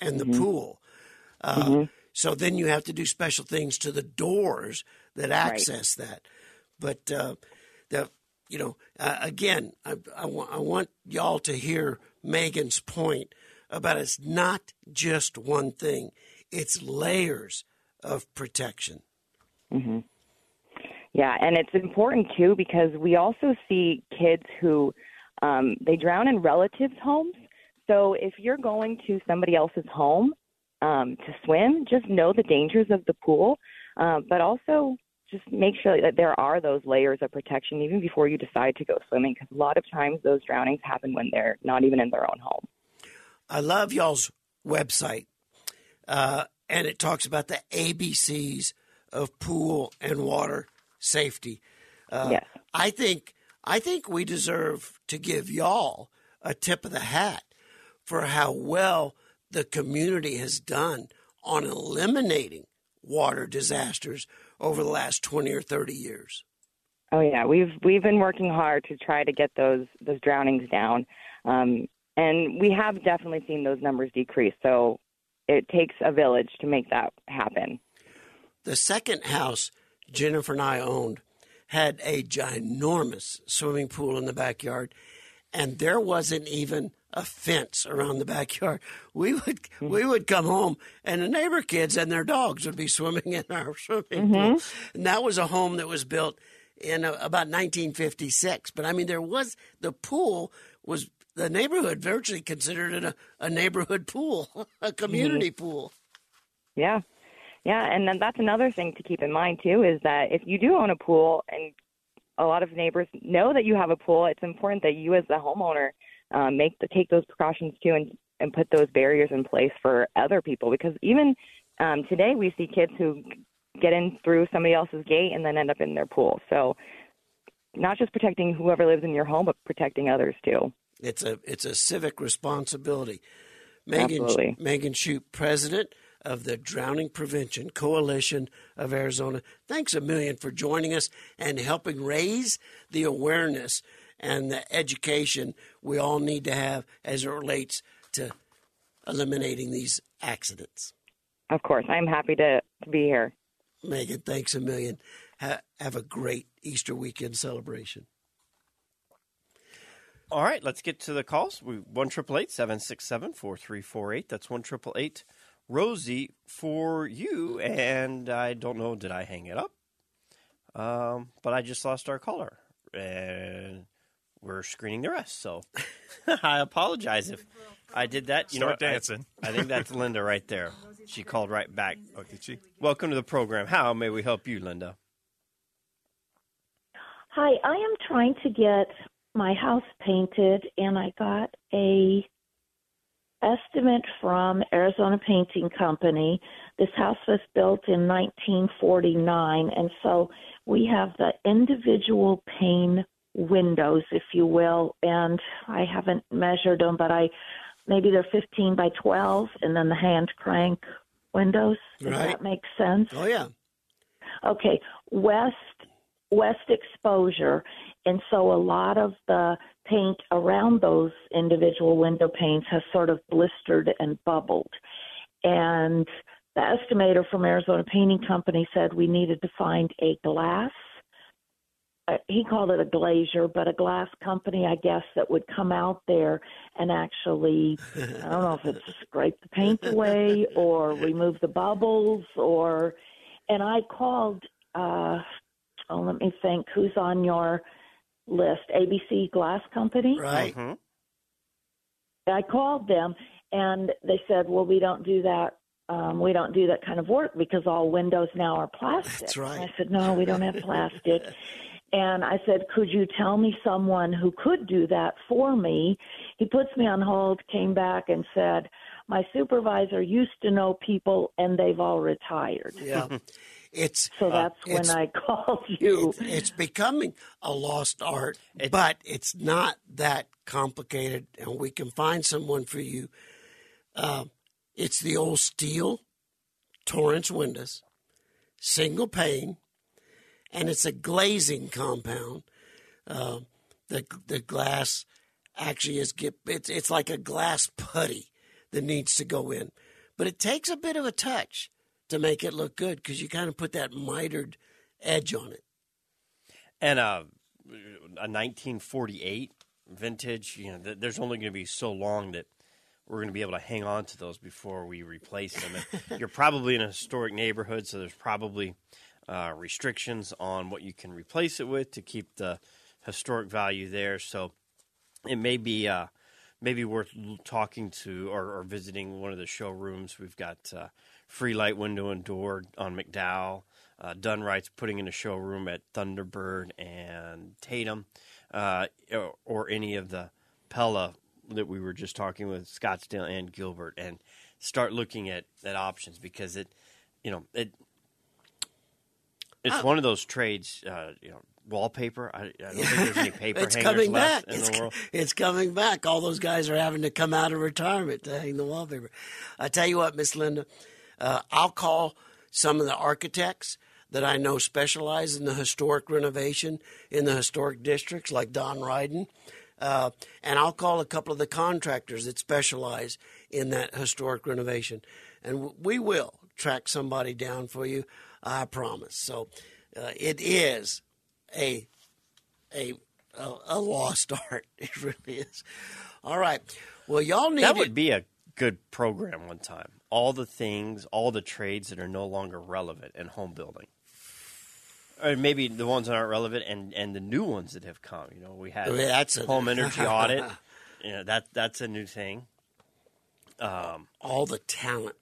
and 0.00 0.18
the 0.18 0.24
Mhm. 0.24 0.38
pool. 0.38 0.80
Uh, 1.40 1.68
Mhm. 1.68 1.88
So 2.12 2.34
then 2.34 2.56
you 2.56 2.66
have 2.68 2.82
to 2.84 2.94
do 2.94 3.04
special 3.04 3.44
things 3.44 3.76
to 3.78 3.92
the 3.92 4.02
doors 4.02 4.84
that 5.14 5.28
Right. 5.28 5.52
access 5.52 5.94
that. 5.96 6.22
But 6.80 7.12
uh, 7.12 7.36
the 7.90 8.10
you 8.48 8.58
know 8.58 8.76
uh, 8.98 9.18
again, 9.20 9.72
I, 9.84 9.96
I, 10.16 10.24
wa- 10.24 10.48
I 10.50 10.56
want 10.58 10.88
y'all 11.04 11.38
to 11.40 11.52
hear 11.52 11.98
Meghan's 12.24 12.80
point 12.80 13.34
about 13.70 13.98
it's 13.98 14.20
not 14.20 14.72
just 14.92 15.38
one 15.38 15.72
thing; 15.72 16.10
it's 16.50 16.82
layers 16.82 17.64
of 18.02 18.32
protection. 18.34 19.02
hmm 19.70 19.98
Yeah, 21.12 21.36
and 21.40 21.56
it's 21.56 21.74
important 21.74 22.26
too 22.36 22.54
because 22.56 22.90
we 22.98 23.16
also 23.16 23.54
see 23.68 24.02
kids 24.18 24.44
who 24.60 24.92
um, 25.42 25.76
they 25.84 25.96
drown 25.96 26.28
in 26.28 26.38
relatives' 26.38 26.94
homes. 27.02 27.34
So 27.86 28.14
if 28.14 28.34
you're 28.38 28.56
going 28.56 28.98
to 29.06 29.20
somebody 29.26 29.54
else's 29.54 29.84
home 29.92 30.34
um, 30.82 31.16
to 31.16 31.34
swim, 31.44 31.84
just 31.88 32.08
know 32.08 32.32
the 32.32 32.42
dangers 32.42 32.86
of 32.90 33.04
the 33.06 33.14
pool, 33.14 33.58
uh, 33.96 34.20
but 34.28 34.40
also 34.40 34.96
just 35.30 35.44
make 35.50 35.74
sure 35.82 36.00
that 36.00 36.16
there 36.16 36.38
are 36.38 36.60
those 36.60 36.80
layers 36.84 37.18
of 37.22 37.32
protection 37.32 37.82
even 37.82 38.00
before 38.00 38.28
you 38.28 38.38
decide 38.38 38.76
to 38.76 38.84
go 38.84 38.94
swimming 39.08 39.34
because 39.34 39.48
a 39.52 39.58
lot 39.58 39.76
of 39.76 39.84
times 39.92 40.18
those 40.22 40.44
drownings 40.44 40.80
happen 40.82 41.12
when 41.14 41.28
they're 41.32 41.56
not 41.64 41.82
even 41.82 42.00
in 42.00 42.10
their 42.10 42.22
own 42.30 42.38
home. 42.40 42.64
I 43.48 43.60
love 43.60 43.92
y'all's 43.92 44.30
website, 44.66 45.26
uh, 46.08 46.44
and 46.68 46.86
it 46.86 46.98
talks 46.98 47.26
about 47.26 47.48
the 47.48 47.60
ABCs 47.70 48.72
of 49.12 49.38
pool 49.38 49.92
and 50.00 50.20
water 50.20 50.66
safety. 50.98 51.60
Uh, 52.10 52.28
Yes. 52.32 52.44
I 52.74 52.90
think 52.90 53.32
I 53.64 53.78
think 53.78 54.08
we 54.08 54.24
deserve 54.24 55.00
to 55.08 55.18
give 55.18 55.50
y'all 55.50 56.10
a 56.42 56.54
tip 56.54 56.84
of 56.84 56.92
the 56.92 57.00
hat 57.00 57.42
for 58.04 58.22
how 58.22 58.52
well 58.52 59.14
the 59.50 59.64
community 59.64 60.36
has 60.36 60.60
done 60.60 61.08
on 61.42 61.64
eliminating 61.64 62.66
water 63.02 63.46
disasters 63.46 64.26
over 64.60 64.82
the 64.82 64.90
last 64.90 65.22
twenty 65.22 65.52
or 65.52 65.62
thirty 65.62 65.94
years. 65.94 66.44
Oh 67.12 67.20
yeah, 67.20 67.46
we've 67.46 67.72
we've 67.82 68.02
been 68.02 68.18
working 68.18 68.50
hard 68.50 68.84
to 68.88 68.96
try 68.96 69.24
to 69.24 69.32
get 69.32 69.50
those 69.56 69.86
those 70.00 70.20
drownings 70.20 70.68
down, 70.70 71.06
um, 71.44 71.86
and 72.16 72.60
we 72.60 72.70
have 72.70 73.02
definitely 73.04 73.44
seen 73.46 73.64
those 73.64 73.80
numbers 73.80 74.10
decrease. 74.14 74.54
So 74.62 75.00
it 75.48 75.68
takes 75.68 75.94
a 76.00 76.12
village 76.12 76.50
to 76.60 76.66
make 76.66 76.90
that 76.90 77.12
happen. 77.28 77.78
The 78.64 78.76
second 78.76 79.24
house 79.24 79.70
Jennifer 80.10 80.52
and 80.52 80.62
I 80.62 80.80
owned 80.80 81.20
had 81.68 82.00
a 82.02 82.22
ginormous 82.22 83.40
swimming 83.46 83.88
pool 83.88 84.16
in 84.18 84.26
the 84.26 84.32
backyard, 84.32 84.94
and 85.52 85.78
there 85.78 85.98
wasn't 85.98 86.46
even 86.48 86.92
a 87.12 87.24
fence 87.24 87.86
around 87.86 88.18
the 88.18 88.24
backyard. 88.24 88.80
We 89.14 89.34
would 89.34 89.60
we 89.80 90.04
would 90.04 90.26
come 90.26 90.44
home, 90.44 90.76
and 91.04 91.22
the 91.22 91.28
neighbor 91.28 91.62
kids 91.62 91.96
and 91.96 92.10
their 92.10 92.24
dogs 92.24 92.66
would 92.66 92.76
be 92.76 92.88
swimming 92.88 93.32
in 93.32 93.44
our 93.50 93.76
swimming 93.78 94.32
pool. 94.32 94.60
And 94.94 95.06
that 95.06 95.22
was 95.22 95.38
a 95.38 95.48
home 95.48 95.76
that 95.76 95.88
was 95.88 96.04
built 96.04 96.38
in 96.80 97.04
uh 97.04 97.12
about 97.12 97.48
1956. 97.48 98.70
But 98.70 98.84
I 98.84 98.92
mean, 98.92 99.06
there 99.06 99.22
was 99.22 99.56
the 99.80 99.92
pool 99.92 100.52
was 100.84 101.08
the 101.36 101.50
neighborhood 101.50 102.00
virtually 102.02 102.40
considered 102.40 102.92
it 102.92 103.04
a, 103.04 103.14
a 103.38 103.48
neighborhood 103.48 104.06
pool, 104.06 104.66
a 104.82 104.92
community 104.92 105.50
pool. 105.50 105.92
Yeah, 106.74 107.00
yeah, 107.64 107.92
and 107.92 108.08
then 108.08 108.18
that's 108.18 108.38
another 108.38 108.70
thing 108.70 108.94
to 108.96 109.02
keep 109.02 109.22
in 109.22 109.30
mind 109.30 109.60
too 109.62 109.82
is 109.82 110.00
that 110.02 110.32
if 110.32 110.42
you 110.44 110.58
do 110.58 110.76
own 110.76 110.90
a 110.90 110.96
pool 110.96 111.44
and 111.48 111.72
a 112.38 112.44
lot 112.44 112.62
of 112.62 112.72
neighbors 112.72 113.08
know 113.22 113.52
that 113.52 113.64
you 113.64 113.74
have 113.74 113.90
a 113.90 113.96
pool, 113.96 114.26
it's 114.26 114.42
important 114.42 114.82
that 114.82 114.94
you 114.94 115.14
as 115.14 115.24
the 115.28 115.34
homeowner 115.34 115.90
um, 116.32 116.56
make 116.56 116.78
the 116.80 116.88
take 116.88 117.08
those 117.08 117.24
precautions 117.26 117.74
too 117.82 117.94
and 117.94 118.16
and 118.40 118.52
put 118.52 118.68
those 118.70 118.88
barriers 118.92 119.30
in 119.32 119.44
place 119.44 119.72
for 119.80 120.06
other 120.16 120.42
people 120.42 120.70
because 120.70 120.94
even 121.02 121.34
um, 121.80 122.04
today 122.08 122.34
we 122.36 122.54
see 122.58 122.66
kids 122.66 122.92
who 122.98 123.22
get 123.80 123.92
in 123.92 124.18
through 124.24 124.46
somebody 124.52 124.74
else's 124.74 125.04
gate 125.06 125.32
and 125.34 125.44
then 125.44 125.56
end 125.56 125.70
up 125.70 125.80
in 125.80 125.94
their 125.94 126.06
pool. 126.06 126.40
So 126.50 126.76
not 127.74 127.98
just 127.98 128.12
protecting 128.12 128.54
whoever 128.54 128.86
lives 128.86 129.04
in 129.04 129.14
your 129.14 129.24
home, 129.24 129.46
but 129.46 129.56
protecting 129.64 130.08
others 130.08 130.34
too. 130.44 130.72
It's 131.00 131.22
a 131.22 131.38
it's 131.44 131.64
a 131.64 131.74
civic 131.74 132.20
responsibility. 132.20 133.20
Meghan 133.88 134.22
Absolutely. 134.22 134.56
Meghan 134.60 134.96
Chute, 134.96 135.30
president 135.32 135.94
of 136.22 136.42
the 136.44 136.56
Drowning 136.56 137.08
Prevention 137.08 137.70
Coalition 137.70 138.48
of 138.76 138.92
Arizona. 138.92 139.42
Thanks 139.68 139.94
a 139.94 140.00
million 140.00 140.36
for 140.36 140.50
joining 140.50 140.92
us 140.92 141.08
and 141.38 141.58
helping 141.58 142.02
raise 142.02 142.58
the 142.90 143.04
awareness 143.04 143.82
and 144.18 144.50
the 144.50 144.74
education 144.74 145.54
we 145.82 145.98
all 145.98 146.18
need 146.18 146.44
to 146.44 146.54
have 146.54 146.84
as 147.04 147.24
it 147.24 147.30
relates 147.30 147.82
to 148.12 148.30
eliminating 149.06 149.70
these 149.70 150.00
accidents. 150.20 150.92
Of 151.50 151.62
course, 151.62 151.84
I'm 151.88 152.08
happy 152.08 152.34
to, 152.34 152.60
to 152.82 152.90
be 152.90 153.04
here. 153.04 153.32
Meghan, 153.84 154.24
thanks 154.24 154.54
a 154.54 154.60
million. 154.60 154.98
Ha- 155.38 155.60
have 155.78 155.94
a 155.94 156.02
great 156.02 156.48
Easter 156.62 156.94
weekend 156.94 157.36
celebration. 157.36 158.06
All 160.30 160.42
right, 160.42 160.62
let's 160.62 160.82
get 160.82 160.98
to 161.00 161.12
the 161.12 161.22
calls. 161.22 161.62
We 161.62 161.76
one 161.76 162.08
triple 162.08 162.36
eight 162.36 162.50
seven 162.50 162.80
six 162.80 163.04
seven 163.04 163.32
four 163.32 163.56
three 163.56 163.80
four 163.82 164.12
eight. 164.12 164.28
That's 164.28 164.50
one 164.50 164.62
triple 164.62 164.92
eight 164.96 165.22
Rosie 165.68 166.30
for 166.46 167.06
you. 167.06 167.60
And 167.60 168.28
I 168.28 168.54
don't 168.54 168.76
know, 168.76 168.96
did 168.96 169.12
I 169.12 169.22
hang 169.22 169.46
it 169.46 169.56
up? 169.56 169.70
Um, 170.74 171.28
but 171.42 171.54
I 171.54 171.62
just 171.62 171.84
lost 171.84 172.08
our 172.08 172.18
caller, 172.18 172.58
and 172.92 173.86
we're 174.42 174.64
screening 174.64 175.02
the 175.02 175.10
rest. 175.10 175.40
So 175.40 175.62
I 176.42 176.58
apologize 176.58 177.30
if 177.30 177.46
I 177.94 178.06
did 178.06 178.26
that. 178.26 178.52
You 178.52 178.58
know, 178.60 178.66
Start 178.66 178.80
what? 178.80 178.88
I- 178.88 178.92
dancing. 178.92 179.26
I, 179.44 179.52
think 179.52 179.68
that's 179.68 179.92
Linda 179.94 180.22
right 180.24 180.46
there. 180.48 180.72
She 181.06 181.22
called 181.22 181.50
right 181.50 181.72
back. 181.72 181.98
Oh, 182.16 182.24
did 182.24 182.42
she? 182.42 182.58
Welcome 182.80 183.10
to 183.10 183.16
the 183.16 183.22
program. 183.22 183.68
How 183.68 183.94
may 183.94 184.10
we 184.10 184.22
help 184.24 184.48
you, 184.48 184.58
Linda? 184.58 184.96
Hi, 187.30 187.52
I 187.62 187.74
am 187.76 187.94
trying 188.08 188.34
to 188.42 188.50
get 188.50 188.88
my 189.36 189.54
house 189.54 189.84
painted, 190.00 190.66
and 190.78 190.98
I 190.98 191.12
got 191.18 191.54
a 191.72 192.26
estimate 193.42 194.04
from 194.20 194.62
Arizona 194.72 195.18
Painting 195.24 195.68
Company. 195.78 196.40
This 196.78 196.88
house 196.96 197.18
was 197.28 197.40
built 197.54 197.86
in 197.86 198.08
1949, 198.08 199.70
and 199.76 199.90
so 200.02 200.30
we 200.64 200.88
have 200.90 201.10
the 201.18 201.32
individual 201.44 202.42
pane 202.58 203.04
windows, 203.34 204.02
if 204.10 204.22
you 204.32 204.46
will, 204.46 204.96
and 205.02 205.38
I 205.68 205.84
haven't 205.84 206.24
measured 206.32 206.80
them, 206.80 206.96
but 206.96 207.10
I 207.10 207.28
maybe 207.86 208.10
they're 208.10 208.26
15 208.32 208.74
by 208.74 208.88
12, 209.00 209.48
and 209.62 209.76
then 209.76 209.88
the 209.88 209.94
hand 209.94 210.32
crank 210.36 210.82
windows. 211.34 211.76
Does 212.00 212.12
Right. 212.12 212.26
that 212.28 212.42
make 212.42 212.62
sense? 212.76 213.10
Oh, 213.14 213.26
yeah. 213.26 213.48
Okay, 214.44 214.80
west 215.10 215.54
west 216.30 216.68
exposure, 216.68 217.62
and 218.06 218.22
so 218.30 218.52
a 218.52 218.54
lot 218.54 218.96
of 218.96 219.12
the 219.26 219.56
paint 219.84 220.16
around 220.30 220.80
those 220.80 221.10
individual 221.34 221.96
window 221.96 222.28
panes 222.28 222.64
has 222.70 222.82
sort 222.92 223.10
of 223.10 223.18
blistered 223.30 223.92
and 223.98 224.16
bubbled. 224.24 224.70
And 225.42 226.06
the 226.54 226.62
estimator 226.62 227.28
from 227.30 227.44
Arizona 227.44 227.84
Painting 227.84 228.20
Company 228.26 228.66
said 228.72 228.94
we 228.94 229.08
needed 229.08 229.42
to 229.42 229.48
find 229.58 229.90
a 230.00 230.16
glass. 230.24 230.70
Uh, 232.08 232.18
he 232.28 232.44
called 232.48 232.70
it 232.70 232.78
a 232.78 232.84
glazier, 232.84 233.48
but 233.48 233.66
a 233.66 233.72
glass 233.72 234.08
company, 234.22 234.64
I 234.64 234.76
guess, 234.76 235.02
that 235.16 235.28
would 235.28 235.42
come 235.54 235.72
out 235.72 236.02
there 236.06 236.40
and 236.78 236.92
actually, 236.92 237.76
I 237.96 238.28
don't 238.28 238.42
know 238.42 238.60
if 238.62 238.64
it's 238.64 238.84
scrape 239.02 239.34
the 239.42 239.48
paint 239.48 239.84
away 239.84 240.46
or 240.54 240.90
remove 240.94 241.36
the 241.42 241.48
bubbles 241.48 242.24
or, 242.36 242.94
and 243.48 243.60
I 243.60 243.80
called, 243.90 244.40
uh, 244.76 245.18
oh, 245.90 246.00
let 246.00 246.20
me 246.20 246.32
think, 246.40 246.66
who's 246.72 246.96
on 246.96 247.24
your 247.24 247.62
list? 248.26 248.62
ABC 248.74 249.30
Glass 249.30 249.60
Company? 249.72 250.18
Right. 250.20 250.54
I 252.28 252.42
called 252.42 252.88
them 252.88 253.14
and 253.52 253.92
they 254.02 254.20
said, 254.28 254.48
well, 254.48 254.66
we 254.66 254.78
don't 254.78 255.04
do 255.04 255.22
that. 255.22 255.58
Um, 255.88 256.18
we 256.18 256.32
don't 256.32 256.52
do 256.52 256.66
that 256.66 256.84
kind 256.84 256.98
of 256.98 257.08
work 257.08 257.32
because 257.38 257.62
all 257.66 257.90
windows 257.90 258.28
now 258.34 258.56
are 258.56 258.68
plastic. 258.68 259.20
That's 259.20 259.36
right. 259.36 259.60
And 259.60 259.70
I 259.70 259.74
said, 259.78 259.90
no, 259.90 260.14
we 260.14 260.24
don't 260.24 260.42
have 260.42 260.56
plastic. 260.56 261.22
and 261.92 262.24
I 262.24 262.40
said, 262.44 262.62
could 262.74 262.88
you 262.90 263.06
tell 263.16 263.36
me 263.36 263.56
someone 263.62 264.12
who 264.12 264.32
could 264.36 264.66
do 264.66 264.88
that 264.88 265.14
for 265.28 265.54
me? 265.54 265.96
He 266.38 266.46
puts 266.46 266.70
me 266.76 266.88
on 266.88 267.00
hold, 267.00 267.40
came 267.52 267.72
back 267.72 268.08
and 268.08 268.24
said, 268.34 268.68
my 269.08 269.22
supervisor 269.32 270.02
used 270.02 270.32
to 270.42 270.50
know 270.50 270.74
people 270.74 271.32
and 271.38 271.58
they've 271.58 271.78
all 271.80 272.00
retired. 272.00 272.74
Yeah. 272.80 273.18
It's 273.72 274.08
So 274.18 274.30
that's 274.30 274.56
when 274.64 274.76
it's- 274.78 274.88
I 274.90 275.06
called 275.26 275.64
you. 275.68 276.08
It's, 276.18 276.18
it's 276.22 276.50
becoming 276.50 277.12
a 277.42 277.52
lost 277.52 278.00
art, 278.00 278.38
but 278.70 278.96
it's 279.04 279.34
not 279.36 279.76
that 279.96 280.28
complicated, 280.46 281.26
and 281.38 281.58
we 281.58 281.70
can 281.70 281.90
find 281.90 282.24
someone 282.24 282.64
for 282.64 282.80
you. 282.80 283.08
Uh, 283.94 284.26
it's 284.76 285.00
the 285.00 285.16
old 285.18 285.40
steel 285.40 286.00
Torrance 286.86 287.30
windows, 287.30 287.82
single 288.60 289.08
pane, 289.08 289.58
and 290.52 290.70
it's 290.70 290.86
a 290.86 290.92
glazing 290.92 291.68
compound. 291.68 292.44
Uh, 293.06 293.40
the 293.88 294.06
the 294.26 294.38
glass 294.38 295.04
actually 295.58 295.98
is 295.98 296.12
get 296.12 296.34
it's 296.46 296.70
it's 296.70 296.90
like 296.90 297.10
a 297.10 297.18
glass 297.18 297.68
putty 297.76 298.28
that 298.72 298.84
needs 298.84 299.14
to 299.16 299.24
go 299.24 299.50
in, 299.50 299.70
but 300.16 300.26
it 300.26 300.38
takes 300.38 300.68
a 300.68 300.76
bit 300.76 300.96
of 300.96 301.04
a 301.04 301.12
touch 301.12 301.70
to 302.08 302.18
make 302.18 302.44
it 302.44 302.54
look 302.54 302.76
good 302.76 302.96
because 302.96 303.20
you 303.20 303.28
kind 303.28 303.48
of 303.48 303.56
put 303.56 303.72
that 303.72 303.92
mitered 303.92 304.56
edge 305.02 305.34
on 305.34 305.52
it. 305.52 305.64
And 306.80 306.98
uh, 306.98 307.24
a 307.68 308.28
1948 308.28 309.52
vintage, 309.88 310.56
you 310.56 310.72
know, 310.72 310.78
th- 310.78 310.98
there's 311.00 311.18
only 311.18 311.38
going 311.38 311.48
to 311.48 311.52
be 311.52 311.64
so 311.64 311.92
long 311.92 312.32
that 312.32 312.46
we're 313.06 313.18
going 313.18 313.28
to 313.28 313.32
be 313.32 313.42
able 313.42 313.52
to 313.52 313.58
hang 313.58 313.84
on 313.84 314.04
to 314.04 314.18
those 314.18 314.36
before 314.36 314.86
we 314.86 315.02
replace 315.02 315.54
them. 315.54 315.82
You're 316.18 316.28
probably 316.28 316.74
in 316.74 316.80
a 316.80 316.88
historic 316.88 317.32
neighborhood, 317.32 317.86
so 317.86 317.98
there's 317.98 318.14
probably 318.14 318.74
uh, 319.28 319.52
restrictions 319.56 320.34
on 320.38 320.70
what 320.70 320.82
you 320.82 320.92
can 320.92 321.12
replace 321.12 321.60
it 321.60 321.68
with 321.68 321.92
to 321.92 322.02
keep 322.02 322.36
the 322.36 322.58
historic 323.04 323.48
value 323.48 323.88
there. 323.88 324.18
So 324.18 324.52
it 325.26 325.36
may 325.36 325.56
be 325.56 325.88
uh, 325.88 326.06
maybe 326.66 326.84
worth 326.84 327.14
talking 327.44 327.90
to 327.90 328.28
or, 328.28 328.58
or 328.58 328.64
visiting 328.64 329.20
one 329.20 329.30
of 329.30 329.38
the 329.38 329.46
showrooms. 329.46 330.18
We've 330.18 330.34
got 330.34 330.72
uh, 330.76 330.88
Free 331.28 331.54
Light 331.54 331.76
Window 331.76 332.10
and 332.10 332.24
Door 332.24 332.64
on 332.76 332.96
McDowell. 332.96 333.62
Uh, 334.00 334.14
Dunright's 334.18 334.68
putting 334.70 334.98
in 334.98 335.06
a 335.06 335.12
showroom 335.12 335.68
at 335.68 335.82
Thunderbird 335.94 336.70
and 336.76 337.52
Tatum, 337.60 338.06
uh, 338.52 338.88
or, 339.12 339.34
or 339.44 339.70
any 339.70 339.94
of 339.94 340.08
the 340.08 340.30
Pella 340.68 341.14
that 341.48 341.68
we 341.68 341.78
were 341.78 341.92
just 341.92 342.16
talking 342.16 342.48
with 342.48 342.66
Scottsdale 342.66 343.30
and 343.30 343.52
Gilbert, 343.52 343.94
and 343.96 344.18
start 344.58 344.92
looking 344.92 345.30
at, 345.30 345.44
at 345.64 345.76
options 345.76 346.18
because 346.18 346.56
it, 346.56 346.74
you 347.22 347.30
know, 347.30 347.44
it 347.54 347.74
it's 349.66 349.76
Ah. 349.76 349.82
one 349.82 349.96
of 349.98 350.02
those 350.02 350.24
trades. 350.24 350.82
Uh, 350.86 351.12
you 351.20 351.30
know, 351.30 351.40
wallpaper. 351.68 352.30
I, 352.32 352.38
I 352.38 352.52
don't 352.60 352.74
think 352.76 352.88
there's 353.14 353.16
any 353.16 353.30
paper 353.46 353.60
it's 353.60 353.74
hangers 353.74 353.92
coming 353.92 354.12
back. 354.12 354.46
left 354.46 354.48
in 354.48 354.54
It's, 354.54 354.70
the 354.70 354.78
world. 354.80 354.94
it's 355.12 355.32
coming 355.32 355.74
back. 355.74 356.06
All 356.06 356.20
those 356.20 356.38
guys 356.38 356.70
are 356.70 356.76
having 356.76 357.02
to 357.02 357.10
come 357.10 357.34
out 357.34 357.52
of 357.52 357.58
retirement 357.60 358.22
to 358.24 358.38
hang 358.38 358.56
the 358.56 358.64
wallpaper. 358.64 359.10
I 359.58 359.68
tell 359.68 359.86
you 359.86 359.96
what, 359.98 360.14
Miss 360.14 360.36
Linda, 360.36 360.64
uh, 361.20 361.40
I'll 361.50 361.70
call 361.70 362.14
some 362.52 362.78
of 362.80 362.86
the 362.86 362.94
architects 362.94 363.78
that 364.12 364.22
I 364.24 364.36
know 364.36 364.58
specialize 364.58 365.34
in 365.34 365.44
the 365.44 365.54
historic 365.54 366.08
renovation 366.08 366.78
in 367.10 367.24
the 367.24 367.34
historic 367.34 367.82
districts, 367.82 368.30
like 368.30 368.52
Don 368.52 368.78
Ryden. 368.78 369.26
Uh, 369.80 370.10
and 370.44 370.58
I'll 370.60 370.72
call 370.72 371.00
a 371.00 371.04
couple 371.04 371.32
of 371.32 371.38
the 371.38 371.46
contractors 371.48 372.24
that 372.26 372.38
specialize 372.38 373.18
in 373.50 373.70
that 373.70 373.94
historic 373.96 374.46
renovation. 374.46 375.02
And 375.42 375.54
w- 375.56 375.74
we 375.82 375.98
will 375.98 376.34
track 376.56 376.86
somebody 376.88 377.34
down 377.34 377.66
for 377.68 377.84
you, 377.84 378.04
I 378.46 378.64
promise. 378.64 379.16
So 379.16 379.48
uh, 379.96 380.12
it 380.16 380.40
is 380.40 381.02
a 381.56 381.86
a 382.74 382.94
a, 383.38 383.52
a 383.68 383.80
lost 383.80 384.32
art. 384.50 384.66
It 384.78 384.96
really 385.02 385.40
is. 385.40 385.64
All 386.24 386.38
right. 386.38 386.60
Well, 387.06 387.20
y'all 387.20 387.50
need 387.50 387.64
That 387.64 387.76
would 387.76 387.94
be 387.94 388.10
a 388.10 388.24
good 388.54 388.78
program 388.90 389.46
one 389.46 389.58
time. 389.58 389.90
All 390.10 390.32
the 390.32 390.46
things, 390.46 391.04
all 391.12 391.30
the 391.32 391.42
trades 391.42 391.88
that 391.88 391.98
are 391.98 392.08
no 392.08 392.24
longer 392.26 392.60
relevant 392.60 393.12
in 393.16 393.26
home 393.26 393.52
building. 393.52 393.86
Or 395.22 395.34
maybe 395.36 395.68
the 395.68 395.86
ones 395.86 396.06
that 396.08 396.14
aren't 396.14 396.30
relevant 396.30 396.64
and, 396.68 396.92
and 396.94 397.14
the 397.16 397.20
new 397.20 397.42
ones 397.42 397.72
that 397.72 397.84
have 397.84 398.02
come. 398.02 398.26
You 398.34 398.42
know, 398.42 398.54
we 398.54 398.70
had 398.70 398.88
Yeah, 398.88 399.06
that's 399.06 399.36
a- 399.36 399.46
home 399.46 399.68
energy 399.68 400.02
audit. 400.02 400.44
You 401.04 401.12
know, 401.12 401.22
that 401.24 401.46
that's 401.52 401.80
a 401.80 401.86
new 401.86 402.04
thing. 402.06 402.46
Um, 403.60 404.08
all 404.20 404.44
the 404.44 404.58
talent 404.58 405.14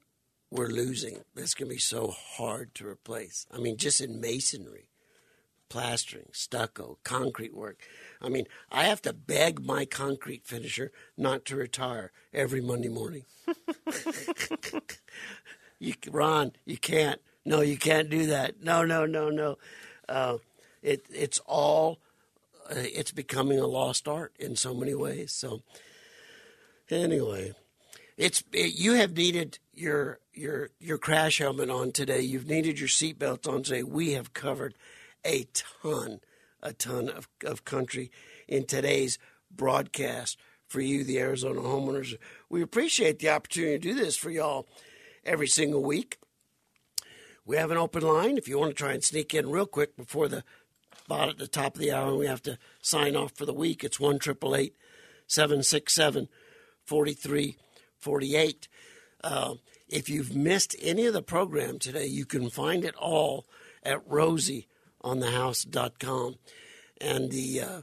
we're 0.55 0.69
losing. 0.69 1.19
That's 1.35 1.53
going 1.53 1.69
to 1.69 1.75
be 1.75 1.81
so 1.81 2.15
hard 2.37 2.77
to 2.77 2.87
replace. 2.87 3.45
I 3.53 3.59
mean, 3.59 3.77
just 3.77 4.01
in 4.01 4.21
masonry, 4.21 4.89
plastering, 5.69 6.29
stucco, 6.31 6.99
concrete 7.03 7.53
work. 7.53 7.81
I 8.23 8.29
mean, 8.29 8.47
I 8.71 8.85
have 8.85 9.03
to 9.03 9.13
beg 9.13 9.61
my 9.65 9.85
concrete 9.85 10.47
finisher 10.47 10.93
not 11.17 11.45
to 11.47 11.57
retire 11.57 12.13
every 12.33 12.61
Monday 12.61 12.89
morning. 12.89 13.25
you, 15.81 15.95
Ron, 16.09 16.53
you 16.65 16.79
can't. 16.79 17.21
No, 17.45 17.61
you 17.61 17.77
can't 17.77 18.09
do 18.09 18.27
that. 18.27 18.63
No, 18.63 18.85
no, 18.85 19.07
no, 19.07 19.31
no. 19.31 19.59
Uh, 20.09 20.39
it 20.83 21.05
it's 21.13 21.41
all. 21.47 21.99
Uh, 22.71 22.77
it's 22.77 23.11
becoming 23.13 23.59
a 23.59 23.67
lost 23.67 24.07
art 24.07 24.33
in 24.39 24.55
so 24.55 24.73
many 24.73 24.95
ways. 24.95 25.33
So, 25.33 25.63
anyway, 26.91 27.55
it's 28.17 28.45
it, 28.53 28.75
you 28.75 28.93
have 28.93 29.17
needed 29.17 29.59
your 29.75 30.21
your 30.35 30.71
your 30.79 30.99
crash 30.99 31.39
helmet 31.39 31.71
on 31.71 31.93
today. 31.93 32.21
You've 32.21 32.47
needed 32.47 32.79
your 32.79 32.89
seatbelt 32.89 33.49
on 33.49 33.63
today. 33.63 33.83
We 33.83 34.13
have 34.13 34.35
covered 34.35 34.75
a 35.25 35.47
ton 35.53 36.21
a 36.63 36.73
ton 36.73 37.11
of, 37.11 37.29
of 37.45 37.65
country 37.65 38.11
in 38.49 38.65
today's 38.65 39.19
broadcast 39.51 40.39
for 40.67 40.81
you, 40.81 41.05
the 41.05 41.21
Arizona 41.21 41.61
homeowners. 41.61 42.17
We 42.49 42.63
appreciate 42.63 43.19
the 43.19 43.29
opportunity 43.29 43.79
to 43.79 43.79
do 43.79 43.95
this 43.95 44.17
for 44.17 44.31
y'all 44.31 44.67
every 45.25 45.47
single 45.47 45.83
week. 45.83 46.19
We 47.45 47.59
have 47.59 47.71
an 47.71 47.77
open 47.77 48.03
line 48.03 48.39
if 48.39 48.49
you 48.49 48.59
want 48.59 48.71
to 48.71 48.75
try 48.75 48.95
and 48.95 49.05
sneak 49.05 49.35
in 49.35 49.51
real 49.51 49.67
quick 49.67 49.95
before 49.97 50.29
the 50.29 50.43
spot 51.05 51.29
at 51.29 51.37
the 51.37 51.47
top 51.47 51.75
of 51.75 51.81
the 51.81 51.93
hour 51.93 52.09
and 52.09 52.19
we 52.19 52.27
have 52.27 52.43
to 52.43 52.57
sign 52.81 53.15
off 53.15 53.33
for 53.33 53.45
the 53.45 53.53
week. 53.53 53.85
It's 53.85 54.01
1 54.01 54.23
767 54.23 56.29
4348. 56.87 58.69
Uh, 59.23 59.55
If 59.89 60.09
you've 60.09 60.35
missed 60.35 60.75
any 60.81 61.07
of 61.07 61.13
the 61.13 61.23
program 61.23 61.79
today, 61.79 62.07
you 62.07 62.25
can 62.25 62.51
find 62.51 62.85
it 62.85 62.97
all 62.97 63.47
at 63.83 64.09
rosieonthehouse.com. 64.09 66.37
And 67.01 67.31
the 67.31 67.61
uh, 67.61 67.83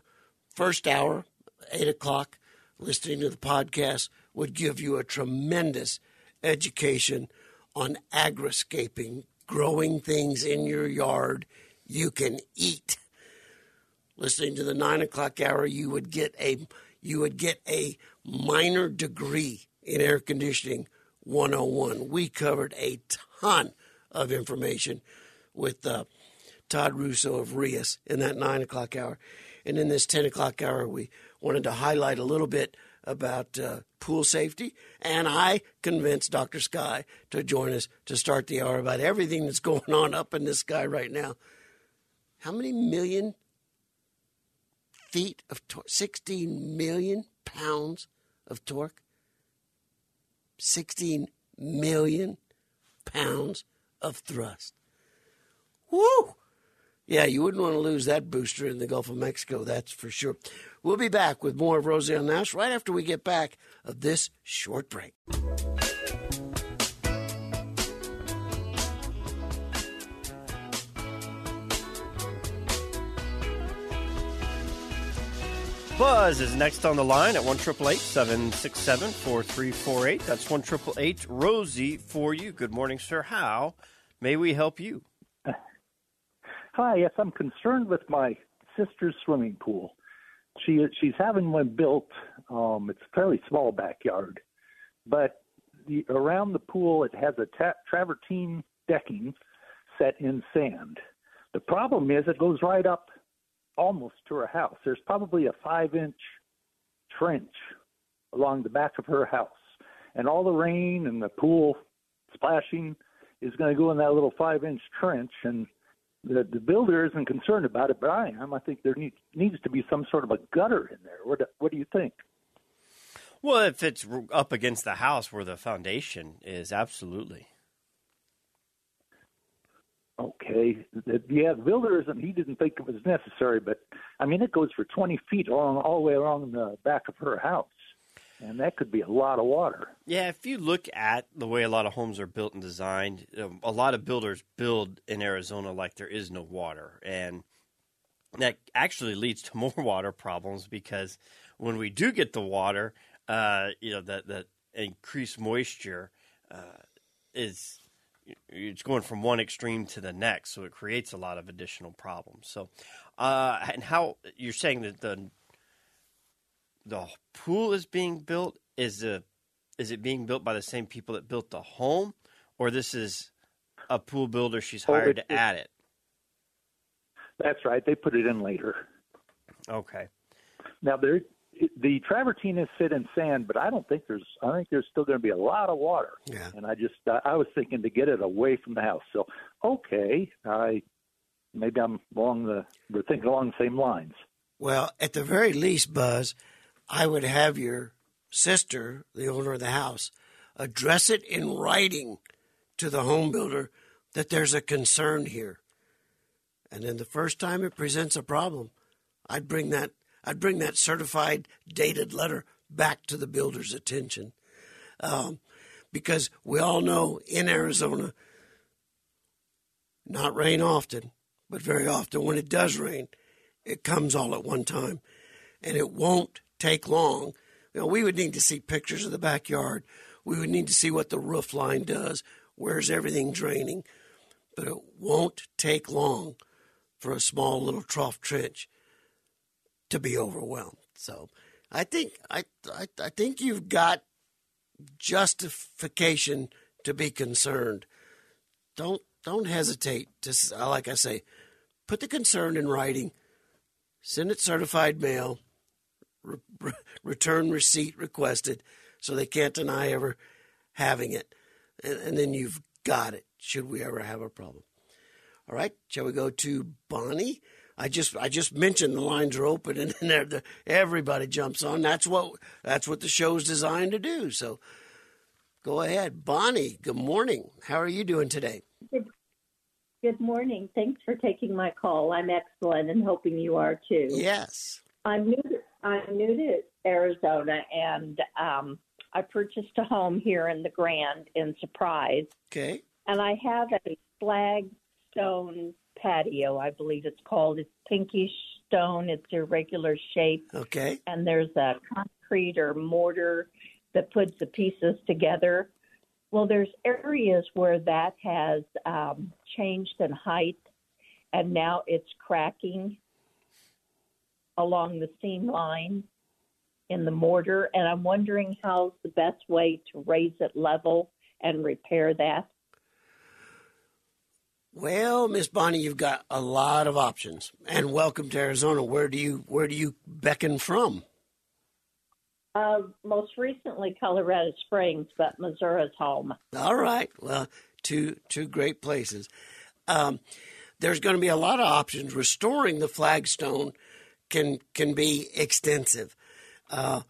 first 0.56 0.88
hour, 0.88 1.26
8 1.72 1.88
o'clock, 1.88 2.38
listening 2.80 3.20
to 3.22 3.30
the 3.30 3.38
podcast 3.38 4.10
would 4.34 4.54
give 4.54 4.80
you 4.80 4.98
a 4.98 5.04
tremendous 5.04 6.00
education 6.44 7.28
on 7.76 7.98
agriscaping, 8.14 9.24
growing 9.48 10.00
things 10.00 10.44
in 10.44 10.66
your 10.66 10.88
yard 10.88 11.46
you 11.86 12.10
can 12.10 12.40
eat. 12.56 12.98
Listening 14.18 14.56
to 14.56 14.64
the 14.64 14.74
nine 14.74 15.02
o'clock 15.02 15.42
hour, 15.42 15.66
you 15.66 15.90
would 15.90 16.10
get 16.10 16.34
a 16.40 16.66
you 17.02 17.20
would 17.20 17.38
get 17.38 17.60
a 17.68 17.98
minor 18.24 18.88
degree 18.88 19.68
in 19.82 20.00
air 20.00 20.20
conditioning 20.20 20.88
101. 21.23 22.10
We 22.10 22.29
covered 22.29 22.73
a 22.77 22.99
ton 23.39 23.73
of 24.12 24.31
information 24.31 25.01
with 25.53 25.86
uh, 25.86 26.05
Todd 26.69 26.93
Russo 26.93 27.36
of 27.36 27.55
Rias 27.55 27.97
in 28.05 28.19
that 28.19 28.38
nine 28.38 28.62
o'clock 28.62 28.95
hour. 28.95 29.17
And 29.65 29.77
in 29.77 29.89
this 29.89 30.05
10 30.05 30.25
o'clock 30.25 30.62
hour, 30.62 30.88
we 30.88 31.10
wanted 31.39 31.63
to 31.63 31.71
highlight 31.71 32.19
a 32.19 32.23
little 32.23 32.47
bit 32.47 32.75
about 33.03 33.60
uh, 33.60 33.81
pool 33.99 34.23
safety. 34.23 34.73
And 35.01 35.27
I 35.27 35.62
convinced 35.81 36.31
Dr. 36.31 36.60
Sky 36.60 37.05
to 37.29 37.43
join 37.43 37.73
us 37.73 37.88
to 38.05 38.17
start 38.17 38.47
the 38.47 38.62
hour 38.62 38.79
about 38.79 38.99
everything 38.99 39.45
that's 39.45 39.60
going 39.60 39.93
on 39.93 40.13
up 40.13 40.34
in 40.34 40.45
the 40.45 40.55
sky 40.55 40.86
right 40.86 41.12
now. 41.12 41.36
How 42.39 42.51
many 42.51 42.71
million 42.71 43.36
feet 45.12 45.43
of 45.49 45.67
torque? 45.67 45.89
16 45.89 46.75
million 46.75 47.25
pounds 47.45 48.07
of 48.47 48.65
torque? 48.65 49.01
16 50.62 51.28
million 51.58 52.38
pounds 53.04 53.63
of 54.00 54.17
thrust. 54.17 54.76
Woo! 55.89 56.36
Yeah, 57.08 57.26
you 57.26 57.41
wouldn't 57.41 57.62
want 57.62 57.74
to 57.74 57.80
lose 57.80 58.06
that 58.06 58.30
booster 58.30 58.67
in 58.67 58.78
the 58.78 58.86
Gulf 58.88 59.10
of 59.10 59.17
Mexico, 59.17 59.63
that's 59.63 59.91
for 59.91 60.12
sure. 60.12 60.38
We'll 60.84 60.97
be 60.97 61.10
back 61.10 61.43
with 61.43 61.56
more 61.56 61.80
of 61.80 61.88
Rosie 61.88 62.17
Nash 62.19 62.54
right 62.54 62.71
after 62.71 62.91
we 62.91 63.04
get 63.04 63.24
back 63.24 63.58
of 63.84 64.02
this 64.02 64.30
short 64.43 64.89
break. 64.89 65.13
Buzz 76.02 76.42
is 76.42 76.56
next 76.56 76.84
on 76.84 76.96
the 76.96 77.04
line 77.04 77.36
at 77.36 77.46
1 77.46 77.60
767 77.60 79.12
4348. 79.12 80.22
That's 80.22 80.50
1 80.50 80.64
Rosie 81.30 81.98
for 81.98 82.34
you. 82.34 82.52
Good 82.52 82.74
morning, 82.74 82.98
sir. 82.98 83.22
How 83.22 83.76
may 84.20 84.36
we 84.36 84.56
help 84.56 84.80
you? 84.80 85.04
Hi, 86.74 86.96
yes, 86.96 87.12
I'm 87.20 87.30
concerned 87.30 87.88
with 87.88 88.02
my 88.10 88.36
sister's 88.76 89.14
swimming 89.24 89.58
pool. 89.62 89.94
She 90.66 90.84
she's 91.00 91.14
having 91.20 91.52
one 91.52 91.70
built. 91.70 92.10
Um, 92.50 92.90
it's 92.90 93.00
a 93.00 93.14
fairly 93.14 93.40
small 93.48 93.72
backyard, 93.72 94.40
but 95.06 95.44
the, 95.88 96.04
around 96.10 96.54
the 96.54 96.60
pool 96.60 97.04
it 97.04 97.14
has 97.14 97.36
a 97.38 97.46
ta- 97.60 97.78
travertine 97.88 98.64
decking 98.88 99.36
set 100.00 100.16
in 100.20 100.42
sand. 100.52 100.98
The 101.54 101.60
problem 101.60 102.10
is 102.10 102.24
it 102.28 102.40
goes 102.40 102.58
right 102.64 102.88
up 102.88 103.11
almost 103.82 104.15
to 104.28 104.36
her 104.36 104.46
house. 104.46 104.76
There's 104.86 105.02
probably 105.08 105.48
a 105.48 105.54
five 105.63 105.96
inch 105.96 106.15
trench 107.17 107.56
along 108.32 108.62
the 108.62 108.70
back 108.70 108.91
of 109.00 109.06
her 109.08 109.26
house. 109.26 109.50
And 110.13 110.28
all 110.28 110.44
the 110.44 110.52
rain 110.52 111.08
and 111.08 111.20
the 111.22 111.30
pool 111.30 111.76
splashing 112.32 112.96
is 113.41 113.56
going 113.56 113.74
to 113.74 113.78
go 113.78 113.89
in 113.89 113.98
that 113.98 114.13
little 114.13 114.34
five 114.38 114.63
inch 114.63 114.82
trench. 115.00 115.32
And 115.44 115.65
the, 116.24 116.48
the 116.50 116.60
builder 116.60 117.08
isn't 117.08 117.26
concerned 117.26 117.65
about 117.65 117.89
it, 117.89 117.98
but 118.00 118.12
I 118.12 118.30
am. 118.39 118.54
I 118.54 118.60
think 118.60 118.84
there 118.84 118.94
needs, 118.96 119.15
needs 119.34 119.60
to 119.63 119.70
be 119.70 119.84
some 119.89 120.06
sort 120.12 120.24
of 120.24 120.32
a 120.32 120.38
gutter 120.54 120.88
in 120.91 120.98
there. 121.04 121.17
What, 121.24 121.39
what 121.58 121.72
do 121.72 121.78
you 121.80 121.86
think? 121.91 122.13
Well, 123.41 123.62
if 123.62 123.82
it's 123.82 124.06
up 124.32 124.52
against 124.52 124.84
the 124.84 124.96
house 124.96 125.34
where 125.34 125.44
the 125.44 125.58
foundation 125.58 126.36
is, 126.46 126.72
absolutely. 126.72 127.48
Okay, 130.21 130.86
yeah, 131.29 131.53
the 131.53 131.63
builder 131.63 131.99
isn't. 132.01 132.19
He 132.19 132.31
didn't 132.31 132.57
think 132.57 132.73
it 132.77 132.86
was 132.86 133.01
necessary, 133.05 133.60
but 133.60 133.79
I 134.19 134.25
mean, 134.25 134.41
it 134.41 134.51
goes 134.51 134.69
for 134.75 134.84
20 134.86 135.19
feet 135.29 135.47
along 135.47 135.77
all 135.77 135.95
the 135.95 136.01
way 136.01 136.13
along 136.13 136.51
the 136.51 136.77
back 136.84 137.07
of 137.07 137.15
her 137.17 137.39
house, 137.39 137.65
and 138.39 138.60
that 138.60 138.77
could 138.77 138.91
be 138.91 139.01
a 139.01 139.10
lot 139.10 139.39
of 139.39 139.45
water. 139.45 139.88
Yeah, 140.05 140.29
if 140.29 140.45
you 140.45 140.60
look 140.60 140.88
at 140.93 141.25
the 141.36 141.47
way 141.47 141.63
a 141.63 141.69
lot 141.69 141.88
of 141.88 141.93
homes 141.93 142.19
are 142.19 142.27
built 142.27 142.53
and 142.53 142.62
designed, 142.62 143.25
um, 143.38 143.60
a 143.63 143.71
lot 143.71 143.95
of 143.95 144.05
builders 144.05 144.43
build 144.57 145.01
in 145.07 145.23
Arizona 145.23 145.71
like 145.71 145.95
there 145.95 146.07
is 146.07 146.29
no 146.29 146.43
water, 146.43 146.99
and 147.03 147.43
that 148.38 148.57
actually 148.75 149.15
leads 149.15 149.41
to 149.43 149.57
more 149.57 149.73
water 149.77 150.12
problems 150.12 150.67
because 150.67 151.17
when 151.57 151.77
we 151.77 151.89
do 151.89 152.12
get 152.12 152.34
the 152.34 152.41
water, 152.41 152.93
uh, 153.27 153.69
you 153.79 153.91
know, 153.91 154.01
that 154.01 154.27
that 154.27 154.45
increased 154.75 155.39
moisture 155.39 156.12
uh, 156.51 156.84
is 157.34 157.81
it's 158.50 158.84
going 158.84 159.02
from 159.02 159.22
one 159.22 159.39
extreme 159.39 159.86
to 159.88 160.02
the 160.02 160.13
next, 160.13 160.54
so 160.54 160.63
it 160.63 160.72
creates 160.72 161.13
a 161.13 161.17
lot 161.17 161.38
of 161.38 161.50
additional 161.50 161.91
problems. 161.91 162.48
So, 162.50 162.70
uh, 163.17 163.60
and 163.74 163.84
how 163.84 164.17
you're 164.36 164.54
saying 164.54 164.82
that 164.82 165.02
the 165.02 165.30
the 166.86 167.06
pool 167.34 167.74
is 167.74 167.86
being 167.86 168.20
built 168.20 168.58
is 168.78 169.04
a 169.04 169.24
is 169.78 169.91
it 169.91 170.02
being 170.02 170.26
built 170.26 170.44
by 170.44 170.54
the 170.54 170.62
same 170.62 170.86
people 170.86 171.15
that 171.15 171.28
built 171.28 171.50
the 171.50 171.62
home, 171.62 172.13
or 172.58 172.72
this 172.72 172.94
is 172.94 173.32
a 173.89 174.00
pool 174.00 174.28
builder 174.28 174.62
she's 174.62 174.84
hired 174.84 175.15
to 175.17 175.32
add 175.32 175.56
it? 175.56 175.70
That's 177.39 177.65
right. 177.65 177.84
They 177.86 177.96
put 177.96 178.15
it 178.15 178.26
in 178.26 178.39
later. 178.39 178.88
Okay. 179.70 180.08
Now 180.82 180.98
there 180.98 181.22
the 181.80 182.00
travertine 182.08 182.58
is 182.58 182.67
sit 182.80 182.91
in 182.91 183.08
sand, 183.15 183.47
but 183.47 183.58
I 183.58 183.69
don't 183.69 183.88
think 183.88 184.04
there's. 184.08 184.26
I 184.41 184.52
think 184.54 184.67
there's 184.69 184.88
still 184.91 185.06
going 185.06 185.17
to 185.17 185.21
be 185.21 185.30
a 185.30 185.38
lot 185.38 185.69
of 185.69 185.78
water. 185.78 186.12
Yeah. 186.26 186.50
And 186.56 186.65
I 186.65 186.76
just 186.76 186.95
uh, 187.10 187.19
I 187.26 187.36
was 187.36 187.47
thinking 187.56 187.82
to 187.82 187.89
get 187.89 188.10
it 188.10 188.21
away 188.21 188.58
from 188.63 188.74
the 188.74 188.82
house. 188.82 189.02
So 189.13 189.26
okay, 189.63 190.32
I 190.45 190.82
maybe 191.54 191.80
I'm 191.80 192.00
along 192.15 192.45
the 192.45 192.65
we're 192.89 193.04
thinking 193.04 193.28
along 193.28 193.54
the 193.58 193.65
same 193.65 193.78
lines. 193.78 194.13
Well, 194.60 194.91
at 195.00 195.13
the 195.13 195.24
very 195.24 195.54
least, 195.54 195.93
Buzz, 195.93 196.36
I 196.89 197.08
would 197.08 197.24
have 197.24 197.58
your 197.58 197.93
sister, 198.30 199.06
the 199.15 199.28
owner 199.28 199.54
of 199.54 199.60
the 199.60 199.71
house, 199.71 200.12
address 200.56 201.10
it 201.10 201.24
in 201.24 201.50
writing 201.56 202.17
to 202.78 202.89
the 202.89 203.04
home 203.04 203.32
builder 203.32 203.71
that 204.13 204.30
there's 204.30 204.54
a 204.54 204.62
concern 204.62 205.26
here. 205.26 205.60
And 206.71 206.84
then 206.84 206.97
the 206.97 207.06
first 207.06 207.39
time 207.39 207.63
it 207.63 207.76
presents 207.76 208.15
a 208.15 208.24
problem, 208.24 208.69
I'd 209.30 209.47
bring 209.47 209.71
that 209.71 209.91
I'd 210.23 210.39
bring 210.39 210.60
that 210.60 210.77
certified 210.77 211.47
dated 211.67 212.13
letter 212.13 212.45
back 212.69 213.05
to 213.07 213.17
the 213.17 213.27
builder's 213.27 213.73
attention. 213.73 214.34
Um, 214.99 215.39
because 215.91 216.29
we 216.43 216.60
all 216.60 216.81
know 216.81 217.19
in 217.27 217.49
Arizona, 217.49 218.13
not 220.07 220.36
rain 220.36 220.62
often, 220.62 221.12
but 221.49 221.62
very 221.62 221.88
often 221.88 222.23
when 222.23 222.38
it 222.38 222.49
does 222.49 222.77
rain, 222.77 223.07
it 223.65 223.84
comes 223.84 224.15
all 224.15 224.34
at 224.34 224.43
one 224.43 224.63
time. 224.63 225.01
And 225.62 225.77
it 225.77 225.91
won't 225.91 226.41
take 226.60 226.88
long. 226.88 227.34
You 227.73 227.81
know, 227.81 227.88
we 227.88 228.03
would 228.03 228.15
need 228.15 228.34
to 228.34 228.41
see 228.41 228.60
pictures 228.60 229.05
of 229.05 229.12
the 229.12 229.19
backyard. 229.19 229.84
We 230.25 230.39
would 230.39 230.49
need 230.49 230.67
to 230.67 230.73
see 230.73 230.91
what 230.91 231.10
the 231.10 231.19
roof 231.19 231.53
line 231.53 231.84
does. 231.84 232.23
Where's 232.55 232.89
everything 232.89 233.32
draining? 233.32 233.84
But 234.55 234.67
it 234.67 234.78
won't 234.99 235.43
take 235.57 235.89
long 235.89 236.36
for 236.99 237.11
a 237.11 237.19
small 237.19 237.61
little 237.61 237.84
trough 237.84 238.22
trench 238.22 238.67
to 239.92 240.00
be 240.00 240.18
overwhelmed. 240.18 240.78
So 240.96 241.30
I 241.72 241.84
think 241.84 242.14
I, 242.30 242.44
I, 242.74 242.88
I 243.02 243.10
think 243.10 243.39
you've 243.39 243.70
got 243.70 244.04
justification 244.98 246.50
to 246.84 246.94
be 246.94 247.12
concerned. 247.12 247.86
Don't 248.76 249.02
don't 249.24 249.46
hesitate 249.46 250.10
to 250.22 250.34
uh, 250.58 250.68
like 250.70 250.88
I 250.88 250.96
say, 250.96 251.22
put 251.88 252.00
the 252.00 252.08
concern 252.08 252.58
in 252.58 252.68
writing, 252.68 253.12
send 254.02 254.32
it 254.32 254.42
certified 254.42 255.00
mail, 255.00 255.39
re- 256.24 256.39
re- 256.60 256.74
return 257.04 257.52
receipt 257.52 257.98
requested, 257.98 258.64
so 259.00 259.14
they 259.14 259.28
can't 259.28 259.54
deny 259.54 259.92
ever 259.92 260.18
having 260.74 261.12
it, 261.12 261.34
and, 261.84 262.00
and 262.00 262.18
then 262.18 262.34
you've 262.34 262.62
got 262.84 263.14
it. 263.14 263.26
Should 263.38 263.66
we 263.66 263.84
ever 263.84 264.00
have 264.00 264.22
a 264.22 264.30
problem? 264.30 264.64
All 265.50 265.56
right, 265.56 265.74
shall 265.88 266.06
we 266.06 266.14
go 266.14 266.30
to 266.30 266.68
Bonnie? 266.89 267.42
I 267.82 267.88
just 267.88 268.15
I 268.15 268.29
just 268.29 268.53
mentioned 268.53 268.93
the 268.93 269.01
lines 269.01 269.36
are 269.38 269.45
open 269.47 269.77
and 269.79 269.95
then 269.99 270.29
the, 270.29 270.43
everybody 270.67 271.25
jumps 271.25 271.63
on. 271.63 271.82
That's 271.82 272.05
what 272.05 272.34
that's 272.63 272.88
what 272.88 272.99
the 272.99 273.07
show's 273.07 273.43
designed 273.43 273.91
to 273.91 273.99
do. 273.99 274.29
So 274.29 274.59
go 275.63 275.82
ahead, 275.82 276.23
Bonnie. 276.23 276.77
Good 276.84 276.95
morning. 276.95 277.49
How 277.67 277.82
are 277.82 277.88
you 277.88 278.03
doing 278.03 278.29
today? 278.29 278.61
Good, 278.91 279.07
good 280.03 280.19
morning. 280.19 280.69
Thanks 280.75 281.01
for 281.03 281.15
taking 281.15 281.55
my 281.55 281.71
call. 281.71 282.13
I'm 282.13 282.29
excellent 282.29 282.91
and 282.91 283.03
hoping 283.03 283.39
you 283.39 283.55
are 283.55 283.79
too. 283.89 284.09
Yes. 284.11 284.82
I'm 285.03 285.25
new. 285.25 285.41
To, 285.41 285.57
I'm 285.84 286.15
new 286.15 286.38
to 286.38 286.59
Arizona 286.86 287.61
and 287.73 288.21
um, 288.39 288.77
I 289.13 289.23
purchased 289.23 289.75
a 289.79 289.84
home 289.86 290.19
here 290.19 290.49
in 290.49 290.61
the 290.61 290.69
Grand 290.69 291.29
in 291.34 291.55
Surprise. 291.59 292.25
Okay. 292.51 292.84
And 293.07 293.19
I 293.19 293.36
have 293.43 293.69
a 293.88 293.97
flagstone 294.19 295.73
patio, 296.02 296.58
I 296.58 296.72
believe 296.72 297.06
it's 297.06 297.22
called. 297.24 297.60
It's 297.60 297.70
pinkish 297.88 298.32
stone. 298.68 299.10
It's 299.10 299.26
irregular 299.32 299.97
shape. 300.14 300.49
Okay. 300.54 300.99
And 301.08 301.26
there's 301.26 301.56
a 301.56 301.76
concrete 301.93 302.58
or 302.58 302.74
mortar 302.74 303.49
that 303.93 304.12
puts 304.12 304.38
the 304.39 304.45
pieces 304.47 304.95
together. 305.06 305.70
Well, 306.32 306.47
there's 306.47 306.70
areas 306.86 307.45
where 307.54 307.80
that 307.80 308.16
has 308.24 308.64
um, 308.86 309.34
changed 309.58 309.95
in 309.99 310.12
height, 310.12 310.60
and 311.34 311.54
now 311.54 311.84
it's 311.88 312.08
cracking 312.26 312.97
along 314.58 314.99
the 314.99 315.10
seam 315.22 315.47
line 315.47 316.04
in 316.89 317.04
the 317.06 317.12
mortar. 317.12 317.70
And 317.74 317.88
I'm 317.88 318.04
wondering 318.04 318.56
how's 318.64 318.93
the 319.04 319.10
best 319.10 319.43
way 319.49 319.82
to 319.91 320.04
raise 320.06 320.34
it 320.39 320.52
level 320.56 321.12
and 321.41 321.64
repair 321.64 322.14
that. 322.14 322.47
Well, 324.74 325.28
Miss 325.28 325.49
Bonnie, 325.49 325.80
you've 325.80 325.97
got 325.97 326.24
a 326.30 326.39
lot 326.39 326.88
of 326.88 326.95
options, 326.95 327.51
and 327.67 327.91
welcome 327.91 328.30
to 328.30 328.39
Arizona. 328.39 328.82
Where 328.82 329.09
do 329.09 329.17
you 329.17 329.43
where 329.47 329.67
do 329.67 329.76
you 329.76 329.95
beckon 330.07 330.59
from? 330.59 331.03
Uh, 332.55 332.84
most 333.03 333.34
recently, 333.38 333.95
Colorado 333.99 334.51
Springs, 334.65 335.07
but 335.17 335.38
Missouri's 335.39 335.91
home. 335.97 336.34
All 336.55 336.76
right. 336.76 337.09
Well, 337.19 337.47
two 337.84 338.15
two 338.30 338.47
great 338.47 338.82
places. 338.82 339.28
Um, 339.89 340.22
there's 340.80 341.01
going 341.01 341.15
to 341.15 341.22
be 341.22 341.28
a 341.28 341.36
lot 341.36 341.59
of 341.59 341.65
options. 341.65 342.15
Restoring 342.15 342.80
the 342.80 342.88
flagstone 342.88 343.74
can 344.30 344.59
can 344.74 344.93
be 344.93 345.28
extensive. 345.36 346.15
Uh, 346.69 347.01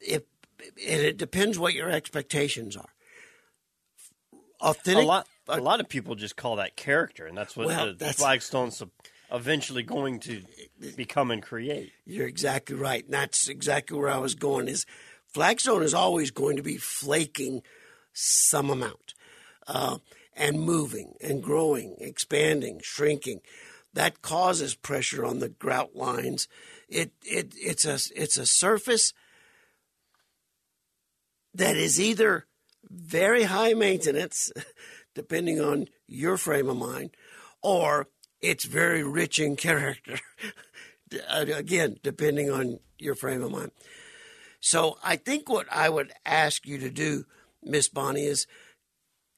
if 0.00 0.22
and 0.60 1.00
it 1.00 1.16
depends 1.16 1.58
what 1.58 1.74
your 1.74 1.90
expectations 1.90 2.76
are. 2.76 2.90
Authentic. 4.60 5.04
A 5.04 5.06
lot, 5.06 5.26
a 5.48 5.60
lot 5.60 5.80
of 5.80 5.88
people 5.88 6.14
just 6.14 6.36
call 6.36 6.56
that 6.56 6.76
character, 6.76 7.26
and 7.26 7.36
that's 7.36 7.56
what 7.56 7.66
Well, 7.66 7.86
the 7.86 7.92
that's- 7.94 8.16
flagstone's 8.16 8.82
eventually 9.32 9.82
going 9.82 10.20
to 10.20 10.42
become 10.96 11.30
and 11.30 11.42
create. 11.42 11.92
You're 12.04 12.28
exactly 12.28 12.76
right. 12.76 13.04
And 13.04 13.12
that's 13.12 13.48
exactly 13.48 13.98
where 13.98 14.08
I 14.08 14.18
was 14.18 14.34
going. 14.34 14.68
Is 14.68 14.86
flagstone 15.26 15.82
is 15.82 15.94
always 15.94 16.30
going 16.30 16.56
to 16.56 16.62
be 16.62 16.76
flaking 16.76 17.62
some 18.12 18.70
amount, 18.70 19.14
uh, 19.66 19.98
and 20.34 20.60
moving 20.60 21.14
and 21.20 21.42
growing, 21.42 21.96
expanding, 21.98 22.80
shrinking. 22.82 23.40
That 23.94 24.22
causes 24.22 24.74
pressure 24.74 25.24
on 25.24 25.38
the 25.40 25.48
grout 25.48 25.96
lines. 25.96 26.48
It 26.88 27.12
it 27.22 27.52
it's 27.56 27.84
a 27.84 27.98
it's 28.14 28.36
a 28.36 28.46
surface 28.46 29.12
that 31.54 31.76
is 31.76 32.00
either 32.00 32.46
very 32.88 33.44
high 33.44 33.72
maintenance, 33.74 34.52
depending 35.16 35.60
on 35.60 35.88
your 36.06 36.36
frame 36.36 36.68
of 36.68 36.76
mind, 36.76 37.10
or 37.62 38.06
it's 38.40 38.66
very 38.66 39.02
rich 39.02 39.40
in 39.40 39.56
character. 39.56 40.20
Uh, 41.30 41.44
again, 41.54 41.96
depending 42.02 42.50
on 42.50 42.80
your 42.98 43.14
frame 43.14 43.40
of 43.40 43.52
mind. 43.52 43.70
So 44.58 44.98
I 45.04 45.14
think 45.14 45.48
what 45.48 45.68
I 45.70 45.88
would 45.88 46.12
ask 46.26 46.66
you 46.66 46.78
to 46.78 46.90
do, 46.90 47.26
Miss 47.62 47.88
Bonnie, 47.88 48.24
is 48.24 48.48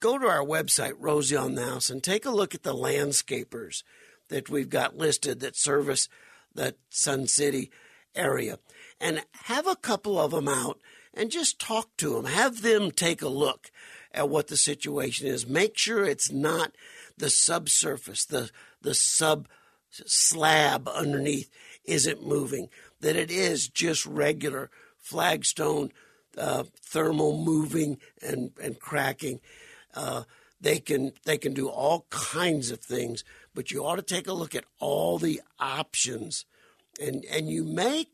go 0.01 0.17
to 0.17 0.27
our 0.27 0.43
website, 0.43 0.95
Rosie 0.99 1.37
on 1.37 1.57
the 1.57 1.67
House, 1.67 1.91
and 1.91 2.03
take 2.03 2.25
a 2.25 2.31
look 2.31 2.55
at 2.55 2.63
the 2.63 2.73
landscapers 2.73 3.83
that 4.31 4.49
we've 4.49 4.71
got 4.71 4.97
listed 4.97 5.41
that 5.41 5.57
service 5.57 6.09
that 6.55 6.79
Sun 6.89 7.27
City 7.27 7.71
area. 8.15 8.59
And 8.99 9.23
have 9.43 9.67
a 9.67 9.77
couple 9.77 10.19
of 10.19 10.31
them 10.31 10.49
out 10.49 10.81
and 11.13 11.31
just 11.31 11.59
talk 11.59 11.95
to 11.99 12.15
them. 12.15 12.25
Have 12.25 12.63
them 12.63 12.91
take 12.91 13.21
a 13.21 13.29
look 13.29 13.71
at 14.13 14.29
what 14.29 14.49
the 14.49 14.57
situation 14.57 15.27
is. 15.27 15.47
Make 15.47 15.77
sure 15.77 16.05
it's 16.05 16.31
not 16.31 16.73
the 17.17 17.31
subsurface, 17.31 18.25
the 18.25 18.51
the 18.81 18.95
sub 18.95 19.49
slab 19.91 20.89
underneath 20.89 21.51
isn't 21.85 22.27
moving. 22.27 22.69
That 23.01 23.17
it 23.17 23.31
is 23.31 23.69
just 23.69 24.07
regular 24.07 24.71
flagstone 24.99 25.93
uh, 26.37 26.65
thermal 26.81 27.43
moving 27.43 27.99
and 28.23 28.53
and 28.63 28.79
cracking. 28.79 29.41
Uh, 29.95 30.25
they 30.61 30.79
can 30.79 31.13
they 31.25 31.39
can 31.39 31.55
do 31.55 31.69
all 31.69 32.07
kinds 32.11 32.71
of 32.71 32.81
things, 32.81 33.25
but 33.55 33.71
you 33.71 33.85
ought 33.85 33.97
to 33.97 34.03
take 34.03 34.27
a 34.27 34.33
look 34.33 34.55
at 34.55 34.65
all 34.79 35.19
the 35.19 35.41
options, 35.59 36.45
and 37.01 37.25
and 37.31 37.49
you 37.49 37.65
may 37.65 38.07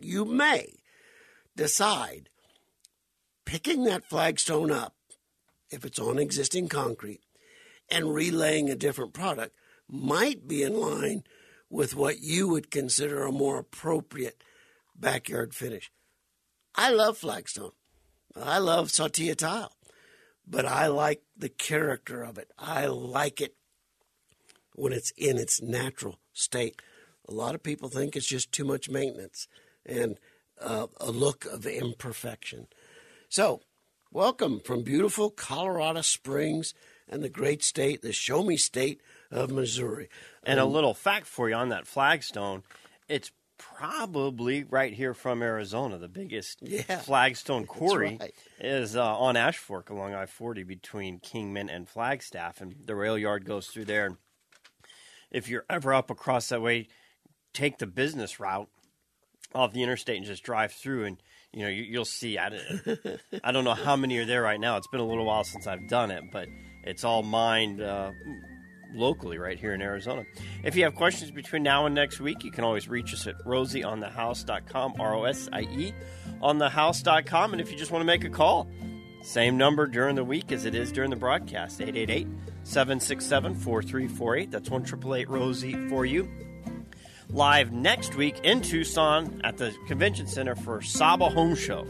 you 0.00 0.24
may 0.24 0.74
decide 1.56 2.28
picking 3.44 3.84
that 3.84 4.04
flagstone 4.04 4.70
up 4.70 4.94
if 5.70 5.84
it's 5.84 5.98
on 5.98 6.18
existing 6.18 6.68
concrete 6.68 7.20
and 7.90 8.14
relaying 8.14 8.70
a 8.70 8.76
different 8.76 9.12
product 9.12 9.54
might 9.88 10.46
be 10.46 10.62
in 10.62 10.78
line 10.78 11.24
with 11.70 11.94
what 11.94 12.20
you 12.20 12.48
would 12.48 12.70
consider 12.70 13.22
a 13.24 13.32
more 13.32 13.58
appropriate 13.58 14.42
backyard 14.94 15.54
finish. 15.54 15.90
I 16.74 16.90
love 16.90 17.18
flagstone. 17.18 17.72
I 18.36 18.58
love 18.58 18.88
Saltillo 18.88 19.34
tile, 19.34 19.72
but 20.46 20.64
I 20.64 20.86
like 20.86 21.22
the 21.36 21.48
character 21.48 22.22
of 22.22 22.38
it. 22.38 22.50
I 22.58 22.86
like 22.86 23.40
it 23.40 23.54
when 24.74 24.92
it's 24.92 25.10
in 25.16 25.38
its 25.38 25.60
natural 25.60 26.18
state. 26.32 26.80
A 27.28 27.32
lot 27.32 27.54
of 27.54 27.62
people 27.62 27.88
think 27.88 28.14
it's 28.14 28.26
just 28.26 28.52
too 28.52 28.64
much 28.64 28.88
maintenance 28.88 29.48
and 29.84 30.18
uh, 30.60 30.86
a 31.00 31.10
look 31.10 31.44
of 31.46 31.66
imperfection. 31.66 32.68
So, 33.28 33.60
welcome 34.12 34.60
from 34.60 34.82
beautiful 34.82 35.30
Colorado 35.30 36.00
Springs 36.02 36.74
and 37.08 37.22
the 37.22 37.28
great 37.28 37.62
state, 37.62 38.02
the 38.02 38.12
show 38.12 38.42
me 38.42 38.56
state 38.56 39.00
of 39.30 39.50
Missouri. 39.50 40.08
And 40.42 40.58
a 40.58 40.64
Um, 40.64 40.72
little 40.72 40.94
fact 40.94 41.26
for 41.26 41.48
you 41.48 41.54
on 41.54 41.68
that 41.70 41.86
flagstone, 41.86 42.62
it's 43.08 43.30
probably 43.58 44.64
right 44.64 44.92
here 44.92 45.14
from 45.14 45.42
Arizona. 45.42 45.98
The 45.98 46.08
biggest 46.08 46.58
Yeah, 46.62 47.00
flagstone 47.00 47.66
quarry 47.66 48.16
right. 48.20 48.34
is 48.58 48.96
uh, 48.96 49.18
on 49.18 49.36
Ash 49.36 49.58
Fork 49.58 49.90
along 49.90 50.14
I 50.14 50.26
40 50.26 50.62
between 50.62 51.18
Kingman 51.18 51.68
and 51.68 51.88
Flagstaff. 51.88 52.60
And 52.60 52.74
the 52.86 52.94
rail 52.94 53.18
yard 53.18 53.44
goes 53.44 53.66
through 53.68 53.86
there. 53.86 54.06
And 54.06 54.16
if 55.30 55.48
you're 55.48 55.64
ever 55.68 55.92
up 55.92 56.10
across 56.10 56.48
that 56.48 56.62
way, 56.62 56.88
take 57.52 57.78
the 57.78 57.86
business 57.86 58.38
route 58.38 58.68
off 59.54 59.72
the 59.72 59.82
interstate 59.82 60.18
and 60.18 60.26
just 60.26 60.44
drive 60.44 60.72
through. 60.72 61.04
And 61.04 61.22
you 61.52 61.62
know, 61.62 61.68
you, 61.68 61.82
you'll 61.82 62.04
see. 62.04 62.38
I, 62.38 62.48
don't- 62.50 63.20
I 63.44 63.52
don't 63.52 63.64
know 63.64 63.74
how 63.74 63.96
many 63.96 64.18
are 64.18 64.24
there 64.26 64.42
right 64.42 64.60
now. 64.60 64.76
It's 64.76 64.86
been 64.88 65.00
a 65.00 65.06
little 65.06 65.24
while 65.24 65.44
since 65.44 65.66
I've 65.66 65.88
done 65.88 66.10
it, 66.10 66.24
but 66.32 66.48
it's 66.84 67.04
all 67.04 67.22
mined 67.22 67.80
uh, 67.80 68.12
locally 68.94 69.38
right 69.38 69.58
here 69.58 69.74
in 69.74 69.82
Arizona. 69.82 70.24
If 70.64 70.76
you 70.76 70.84
have 70.84 70.94
questions 70.94 71.30
between 71.30 71.62
now 71.62 71.86
and 71.86 71.94
next 71.94 72.20
week, 72.20 72.44
you 72.44 72.50
can 72.50 72.64
always 72.64 72.88
reach 72.88 73.12
us 73.14 73.26
at 73.26 73.34
rosieonthehouse.com, 73.44 74.94
R 74.98 75.14
O 75.14 75.24
S 75.24 75.48
I 75.52 75.62
E, 75.62 75.92
on 76.40 76.58
thehouse.com. 76.58 77.52
And 77.52 77.60
if 77.60 77.70
you 77.72 77.78
just 77.78 77.90
want 77.90 78.02
to 78.02 78.06
make 78.06 78.24
a 78.24 78.30
call, 78.30 78.68
same 79.22 79.56
number 79.56 79.86
during 79.86 80.14
the 80.14 80.24
week 80.24 80.52
as 80.52 80.64
it 80.64 80.74
is 80.74 80.92
during 80.92 81.10
the 81.10 81.16
broadcast, 81.16 81.80
888 81.80 82.26
767 82.64 83.54
4348. 83.54 84.50
That's 84.50 84.70
1 84.70 84.84
Rosie 85.28 85.88
for 85.88 86.06
you. 86.06 86.28
Live 87.30 87.72
next 87.72 88.14
week 88.14 88.40
in 88.42 88.62
Tucson 88.62 89.42
at 89.44 89.58
the 89.58 89.76
Convention 89.86 90.26
Center 90.26 90.54
for 90.54 90.78
SAHBA 90.78 91.34
Home 91.34 91.54
Show. 91.54 91.86